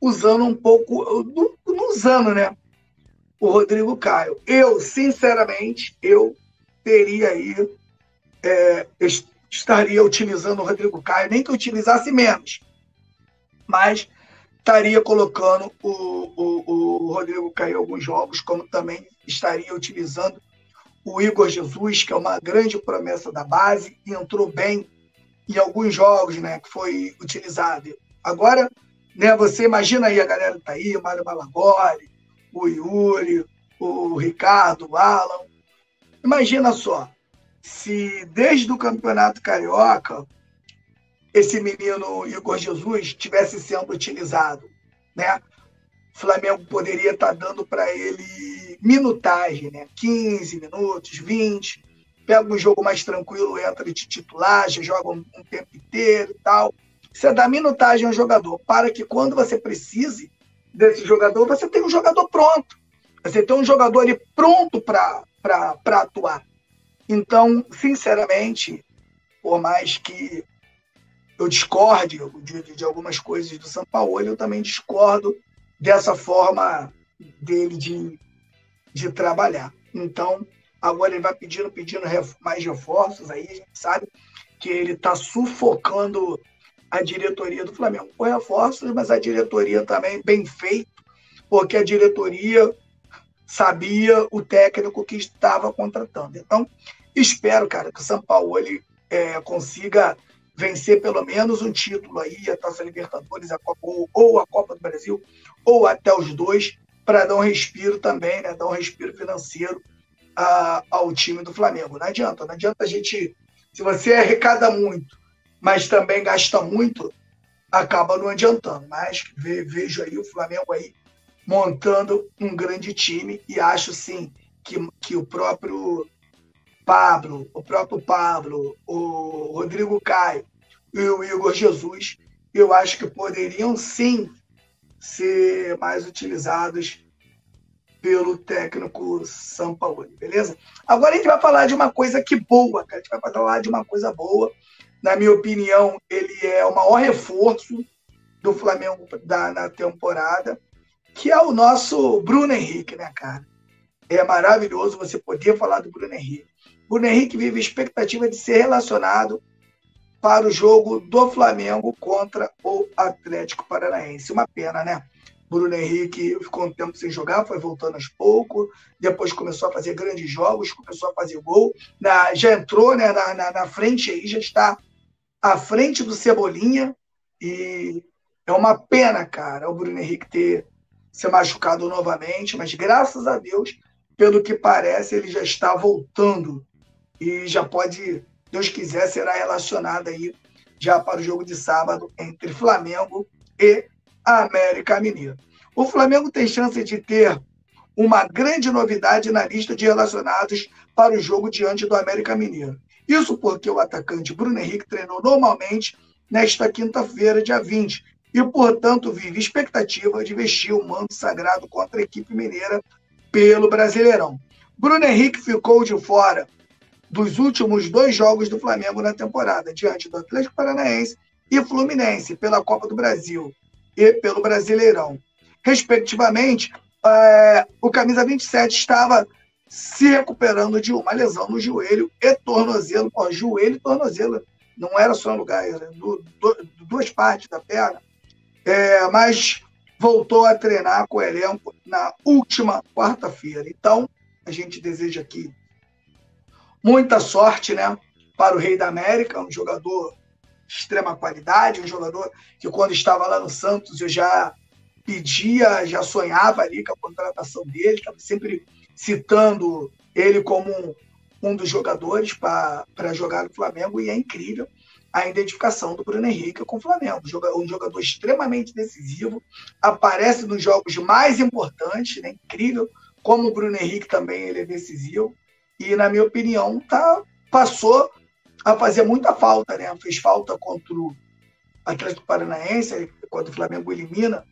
usando 0.00 0.44
um 0.44 0.54
pouco, 0.54 1.24
não 1.66 1.90
usando, 1.90 2.34
né, 2.34 2.56
o 3.40 3.50
Rodrigo 3.50 3.96
Caio. 3.96 4.36
Eu, 4.46 4.80
sinceramente, 4.80 5.96
eu 6.02 6.36
teria 6.84 7.30
aí 7.30 7.54
é, 8.42 8.86
estaria 9.50 10.02
utilizando 10.02 10.60
o 10.60 10.64
Rodrigo 10.64 11.02
Caio, 11.02 11.30
nem 11.30 11.42
que 11.42 11.50
utilizasse 11.50 12.12
menos, 12.12 12.60
mas 13.66 14.08
estaria 14.58 15.00
colocando 15.00 15.72
o, 15.82 15.90
o, 15.90 17.06
o 17.06 17.12
Rodrigo 17.12 17.50
Caio 17.50 17.72
em 17.72 17.76
alguns 17.76 18.04
jogos, 18.04 18.40
como 18.40 18.68
também 18.68 19.06
estaria 19.26 19.74
utilizando 19.74 20.40
o 21.14 21.20
Igor 21.22 21.48
Jesus, 21.48 22.02
que 22.02 22.12
é 22.12 22.16
uma 22.16 22.38
grande 22.38 22.78
promessa 22.78 23.32
da 23.32 23.42
base, 23.42 23.96
entrou 24.06 24.50
bem 24.50 24.88
em 25.48 25.56
alguns 25.56 25.94
jogos 25.94 26.36
né, 26.36 26.60
que 26.60 26.68
foi 26.68 27.16
utilizado. 27.20 27.96
Agora, 28.22 28.70
né, 29.16 29.34
você 29.36 29.64
imagina 29.64 30.08
aí, 30.08 30.20
a 30.20 30.26
galera 30.26 30.60
tá 30.60 30.72
aí, 30.72 30.98
Mário 31.02 31.24
Malagoli, 31.24 32.10
o 32.52 32.66
Yuri, 32.66 33.44
o 33.80 34.16
Ricardo, 34.16 34.90
o 34.90 34.96
Alan. 34.96 35.46
Imagina 36.22 36.72
só, 36.72 37.10
se 37.62 38.26
desde 38.26 38.70
o 38.70 38.78
Campeonato 38.78 39.40
Carioca 39.40 40.26
esse 41.32 41.60
menino 41.60 42.26
Igor 42.26 42.58
Jesus 42.58 43.06
estivesse 43.06 43.60
sendo 43.60 43.92
utilizado, 43.92 44.68
né? 45.14 45.40
Flamengo 46.18 46.64
poderia 46.64 47.12
estar 47.12 47.32
dando 47.32 47.66
para 47.66 47.90
ele 47.94 48.78
minutagem, 48.82 49.70
né? 49.70 49.86
15 49.96 50.60
minutos, 50.60 51.18
20. 51.18 51.84
Pega 52.26 52.52
um 52.52 52.58
jogo 52.58 52.82
mais 52.82 53.04
tranquilo, 53.04 53.58
entra 53.58 53.84
de 53.84 53.94
titular, 53.94 54.68
já 54.68 54.82
joga 54.82 55.10
um, 55.10 55.24
um 55.36 55.44
tempo 55.44 55.68
inteiro 55.74 56.32
e 56.32 56.42
tal. 56.42 56.74
Você 57.12 57.32
dá 57.32 57.48
minutagem 57.48 58.06
ao 58.06 58.12
jogador, 58.12 58.58
para 58.60 58.90
que 58.90 59.04
quando 59.04 59.34
você 59.34 59.58
precise 59.58 60.30
desse 60.72 61.04
jogador, 61.04 61.46
você 61.46 61.68
tenha 61.68 61.84
um 61.84 61.90
jogador 61.90 62.28
pronto. 62.28 62.76
Você 63.24 63.42
tem 63.42 63.56
um 63.56 63.64
jogador 63.64 64.00
ali 64.00 64.20
pronto 64.34 64.80
para 64.80 65.24
atuar. 65.86 66.44
Então, 67.08 67.64
sinceramente, 67.72 68.84
por 69.42 69.60
mais 69.60 69.96
que 69.96 70.44
eu 71.38 71.48
discorde 71.48 72.20
de, 72.42 72.74
de, 72.74 72.84
algumas 72.84 73.18
coisas 73.18 73.56
do 73.56 73.68
São 73.68 73.84
Paulo, 73.84 74.20
eu 74.20 74.36
também 74.36 74.60
discordo 74.60 75.34
dessa 75.78 76.14
forma 76.14 76.92
dele 77.40 77.76
de, 77.76 78.18
de 78.92 79.12
trabalhar. 79.12 79.72
Então, 79.94 80.46
agora 80.80 81.12
ele 81.12 81.22
vai 81.22 81.34
pedindo, 81.34 81.70
pedindo 81.70 82.02
mais 82.40 82.64
reforços, 82.64 83.30
aí 83.30 83.46
a 83.48 83.54
gente 83.54 83.68
sabe 83.72 84.08
que 84.58 84.68
ele 84.68 84.92
está 84.92 85.14
sufocando 85.14 86.40
a 86.90 87.02
diretoria 87.02 87.64
do 87.64 87.74
Flamengo 87.74 88.08
com 88.16 88.24
reforços, 88.24 88.90
mas 88.92 89.10
a 89.10 89.18
diretoria 89.18 89.84
também 89.84 90.22
bem 90.24 90.44
feito, 90.44 90.90
porque 91.48 91.76
a 91.76 91.84
diretoria 91.84 92.74
sabia 93.46 94.26
o 94.30 94.42
técnico 94.42 95.04
que 95.04 95.16
estava 95.16 95.72
contratando. 95.72 96.38
Então, 96.38 96.68
espero, 97.14 97.68
cara, 97.68 97.92
que 97.92 98.00
o 98.00 98.04
São 98.04 98.20
Paulo 98.20 98.58
ele, 98.58 98.82
é, 99.10 99.40
consiga 99.40 100.16
vencer 100.58 101.00
pelo 101.00 101.24
menos 101.24 101.62
um 101.62 101.70
título 101.70 102.18
aí, 102.18 102.50
a 102.50 102.56
Taça 102.56 102.82
Libertadores, 102.82 103.52
a 103.52 103.58
Copa, 103.60 103.78
ou, 104.12 104.40
a 104.40 104.46
Copa 104.48 104.74
do 104.74 104.80
Brasil, 104.80 105.22
ou 105.64 105.86
até 105.86 106.12
os 106.12 106.34
dois, 106.34 106.76
para 107.04 107.24
dar 107.24 107.36
um 107.36 107.40
respiro 107.40 108.00
também, 108.00 108.42
né? 108.42 108.54
Dar 108.54 108.66
um 108.66 108.72
respiro 108.72 109.16
financeiro 109.16 109.80
a, 110.34 110.82
ao 110.90 111.12
time 111.12 111.44
do 111.44 111.54
Flamengo. 111.54 111.96
Não 111.96 112.08
adianta, 112.08 112.44
não 112.44 112.54
adianta 112.54 112.82
a 112.82 112.86
gente. 112.88 113.36
Se 113.72 113.84
você 113.84 114.14
arrecada 114.14 114.68
muito, 114.68 115.16
mas 115.60 115.86
também 115.86 116.24
gasta 116.24 116.60
muito, 116.60 117.14
acaba 117.70 118.18
não 118.18 118.26
adiantando. 118.26 118.84
Mas 118.88 119.32
vejo 119.36 120.02
aí 120.02 120.18
o 120.18 120.24
Flamengo 120.24 120.72
aí 120.72 120.92
montando 121.46 122.28
um 122.40 122.56
grande 122.56 122.92
time 122.92 123.40
e 123.48 123.60
acho 123.60 123.94
sim 123.94 124.32
que, 124.64 124.76
que 125.00 125.14
o 125.14 125.24
próprio 125.24 126.04
Pablo, 126.88 127.50
o 127.52 127.62
próprio 127.62 128.00
Pablo, 128.00 128.74
o 128.86 129.52
Rodrigo 129.52 130.00
Caio 130.00 130.46
e 130.94 131.00
o 131.00 131.22
Igor 131.22 131.52
Jesus, 131.52 132.16
eu 132.54 132.72
acho 132.72 132.96
que 132.96 133.06
poderiam 133.06 133.76
sim 133.76 134.32
ser 134.98 135.76
mais 135.76 136.06
utilizados 136.06 137.04
pelo 138.00 138.38
técnico 138.38 139.20
São 139.26 139.74
Paulo, 139.74 140.08
beleza? 140.18 140.56
Agora 140.86 141.12
a 141.12 141.16
gente 141.18 141.26
vai 141.26 141.38
falar 141.38 141.66
de 141.66 141.74
uma 141.74 141.92
coisa 141.92 142.22
que 142.22 142.40
boa, 142.40 142.82
cara. 142.86 143.02
A 143.02 143.04
gente 143.04 143.20
vai 143.20 143.32
falar 143.34 143.60
de 143.60 143.68
uma 143.68 143.84
coisa 143.84 144.10
boa. 144.10 144.50
Na 145.02 145.14
minha 145.14 145.32
opinião, 145.32 146.00
ele 146.08 146.38
é 146.42 146.64
o 146.64 146.74
maior 146.74 146.94
reforço 146.94 147.84
do 148.40 148.54
Flamengo 148.54 149.06
da, 149.24 149.52
na 149.52 149.68
temporada, 149.68 150.58
que 151.12 151.30
é 151.30 151.38
o 151.38 151.52
nosso 151.52 152.22
Bruno 152.22 152.54
Henrique, 152.54 152.96
né, 152.96 153.12
cara? 153.14 153.46
É 154.08 154.24
maravilhoso 154.24 154.96
você 154.96 155.18
poder 155.18 155.58
falar 155.58 155.80
do 155.80 155.90
Bruno 155.90 156.14
Henrique. 156.14 156.48
Bruno 156.88 157.06
Henrique 157.06 157.36
vive 157.36 157.58
a 157.58 157.60
expectativa 157.60 158.28
de 158.28 158.36
ser 158.36 158.62
relacionado 158.62 159.42
para 160.20 160.46
o 160.46 160.50
jogo 160.50 161.00
do 161.00 161.30
Flamengo 161.30 161.94
contra 162.00 162.50
o 162.64 162.88
Atlético 162.96 163.66
Paranaense. 163.68 164.32
Uma 164.32 164.48
pena, 164.48 164.84
né? 164.84 165.02
Bruno 165.48 165.74
Henrique 165.74 166.38
ficou 166.40 166.66
um 166.66 166.72
tempo 166.72 166.96
sem 166.96 167.10
jogar, 167.10 167.46
foi 167.46 167.58
voltando 167.58 167.94
aos 167.94 168.08
poucos, 168.08 168.68
depois 169.00 169.32
começou 169.32 169.68
a 169.68 169.72
fazer 169.72 169.94
grandes 169.94 170.30
jogos, 170.30 170.72
começou 170.72 171.10
a 171.10 171.14
fazer 171.14 171.40
gol, 171.40 171.72
na, 172.00 172.34
já 172.34 172.52
entrou 172.52 172.94
né, 172.94 173.12
na, 173.12 173.34
na, 173.34 173.52
na 173.52 173.66
frente 173.66 174.10
aí, 174.10 174.26
já 174.26 174.38
está 174.38 174.76
à 175.40 175.56
frente 175.56 176.02
do 176.02 176.12
Cebolinha, 176.12 176.94
e 177.40 178.04
é 178.46 178.52
uma 178.52 178.76
pena, 178.76 179.24
cara, 179.24 179.70
o 179.70 179.74
Bruno 179.74 179.98
Henrique 179.98 180.28
ter 180.28 180.66
se 181.10 181.26
machucado 181.28 181.88
novamente, 181.88 182.56
mas 182.56 182.74
graças 182.74 183.26
a 183.26 183.38
Deus, 183.38 183.78
pelo 184.16 184.42
que 184.42 184.54
parece, 184.54 185.14
ele 185.14 185.30
já 185.30 185.42
está 185.42 185.74
voltando 185.74 186.66
e 187.20 187.46
já 187.46 187.64
pode, 187.64 188.22
Deus 188.50 188.68
quiser, 188.68 189.06
será 189.08 189.32
relacionada 189.32 190.10
aí 190.10 190.34
já 190.78 191.00
para 191.00 191.20
o 191.20 191.22
jogo 191.22 191.44
de 191.44 191.56
sábado 191.56 192.10
entre 192.18 192.52
Flamengo 192.52 193.26
e 193.58 193.86
América 194.24 195.00
Mineiro. 195.00 195.36
O 195.74 195.84
Flamengo 195.86 196.30
tem 196.30 196.46
chance 196.46 196.82
de 196.84 196.98
ter 196.98 197.40
uma 197.96 198.26
grande 198.26 198.70
novidade 198.70 199.30
na 199.32 199.46
lista 199.46 199.74
de 199.74 199.84
relacionados 199.84 200.68
para 200.94 201.14
o 201.14 201.20
jogo 201.20 201.50
diante 201.50 201.86
do 201.86 201.96
América 201.96 202.36
Mineiro. 202.36 202.80
Isso 203.08 203.36
porque 203.38 203.68
o 203.68 203.80
atacante 203.80 204.34
Bruno 204.34 204.58
Henrique 204.58 204.86
treinou 204.86 205.20
normalmente 205.22 205.96
nesta 206.30 206.70
quinta-feira, 206.70 207.42
dia 207.42 207.60
20, 207.60 208.04
e, 208.34 208.44
portanto, 208.44 209.12
vive 209.12 209.40
expectativa 209.40 210.22
de 210.22 210.34
vestir 210.34 210.72
o 210.72 210.86
manto 210.86 211.14
sagrado 211.14 211.66
contra 211.66 212.00
a 212.00 212.02
equipe 212.02 212.34
mineira 212.34 212.82
pelo 213.32 213.70
Brasileirão. 213.70 214.38
Bruno 214.76 215.04
Henrique 215.04 215.40
ficou 215.40 215.82
de 215.82 215.98
fora 215.98 216.46
dos 217.10 217.38
últimos 217.38 217.88
dois 217.88 218.14
jogos 218.14 218.48
do 218.48 218.58
Flamengo 218.58 219.02
na 219.02 219.14
temporada, 219.14 219.72
diante 219.72 220.08
do 220.08 220.18
Atlético 220.18 220.54
Paranaense 220.54 221.16
e 221.50 221.62
Fluminense, 221.64 222.36
pela 222.36 222.62
Copa 222.62 222.86
do 222.86 222.94
Brasil 222.94 223.52
e 223.96 224.12
pelo 224.14 224.42
Brasileirão. 224.42 225.18
Respectivamente, 225.64 226.70
é, 227.04 227.66
o 227.80 227.90
camisa 227.90 228.24
27 228.24 228.72
estava 228.72 229.26
se 229.68 230.08
recuperando 230.08 230.80
de 230.80 230.92
uma 230.92 231.12
lesão 231.12 231.48
no 231.48 231.60
joelho 231.60 232.10
e 232.22 232.34
tornozelo. 232.36 233.10
Pô, 233.10 233.30
joelho 233.30 233.76
e 233.76 233.80
tornozelo 233.80 234.42
não 234.76 234.98
era 234.98 235.14
só 235.14 235.32
um 235.32 235.36
lugar, 235.36 235.68
era 235.68 235.90
do, 235.92 236.22
do, 236.40 236.68
duas 236.86 237.10
partes 237.10 237.48
da 237.48 237.60
perna. 237.60 238.00
É, 238.64 239.08
mas 239.08 239.62
voltou 239.98 240.46
a 240.46 240.54
treinar 240.54 241.06
com 241.08 241.18
o 241.18 241.22
elenco 241.22 241.74
na 241.84 242.12
última 242.24 242.82
quarta-feira. 242.94 243.68
Então, 243.68 244.08
a 244.46 244.50
gente 244.50 244.80
deseja 244.80 245.20
aqui 245.20 245.50
Muita 246.82 247.20
sorte, 247.20 247.74
né? 247.74 247.96
Para 248.36 248.56
o 248.56 248.58
Rei 248.58 248.76
da 248.76 248.88
América, 248.88 249.40
um 249.40 249.50
jogador 249.50 250.14
de 250.66 250.74
extrema 250.74 251.16
qualidade, 251.16 251.80
um 251.80 251.86
jogador 251.86 252.30
que 252.58 252.68
quando 252.70 252.92
estava 252.92 253.26
lá 253.26 253.40
no 253.40 253.48
Santos 253.48 254.00
eu 254.00 254.08
já 254.08 254.54
pedia, 255.04 255.86
já 255.86 256.02
sonhava 256.02 256.62
ali 256.62 256.84
com 256.84 256.92
a 256.92 257.00
contratação 257.00 257.64
dele, 257.64 257.94
estava 257.94 258.18
sempre 258.18 258.66
citando 258.94 259.90
ele 260.14 260.42
como 260.42 260.70
um, 260.70 260.94
um 261.42 261.56
dos 261.56 261.68
jogadores 261.68 262.34
para 262.34 263.14
jogar 263.14 263.44
no 263.44 263.54
Flamengo 263.54 264.00
e 264.00 264.10
é 264.10 264.14
incrível 264.14 264.68
a 265.12 265.26
identificação 265.26 265.94
do 265.94 266.04
Bruno 266.04 266.26
Henrique 266.26 266.64
com 266.64 266.76
o 266.76 266.80
Flamengo. 266.80 267.22
Um 267.56 267.66
jogador 267.66 267.98
extremamente 267.98 268.74
decisivo, 268.74 269.42
aparece 269.80 270.46
nos 270.46 270.62
jogos 270.62 270.96
mais 270.98 271.40
importantes, 271.40 272.22
né? 272.22 272.34
incrível 272.44 272.88
como 273.22 273.48
o 273.48 273.52
Bruno 273.52 273.76
Henrique 273.76 274.06
também 274.06 274.42
ele 274.42 274.60
é 274.60 274.66
decisivo 274.66 275.34
e, 275.78 275.94
na 275.94 276.08
minha 276.08 276.24
opinião, 276.24 276.80
tá, 276.80 277.22
passou 277.50 278.10
a 278.64 278.76
fazer 278.76 279.02
muita 279.02 279.34
falta. 279.34 279.76
Né? 279.76 279.94
Fez 280.02 280.18
falta 280.18 280.56
contra 280.58 280.94
o 280.94 281.14
Atlético 281.84 282.26
Paranaense, 282.26 283.12
quando 283.30 283.48
o 283.48 283.52
Flamengo 283.52 283.92
elimina 283.92 284.44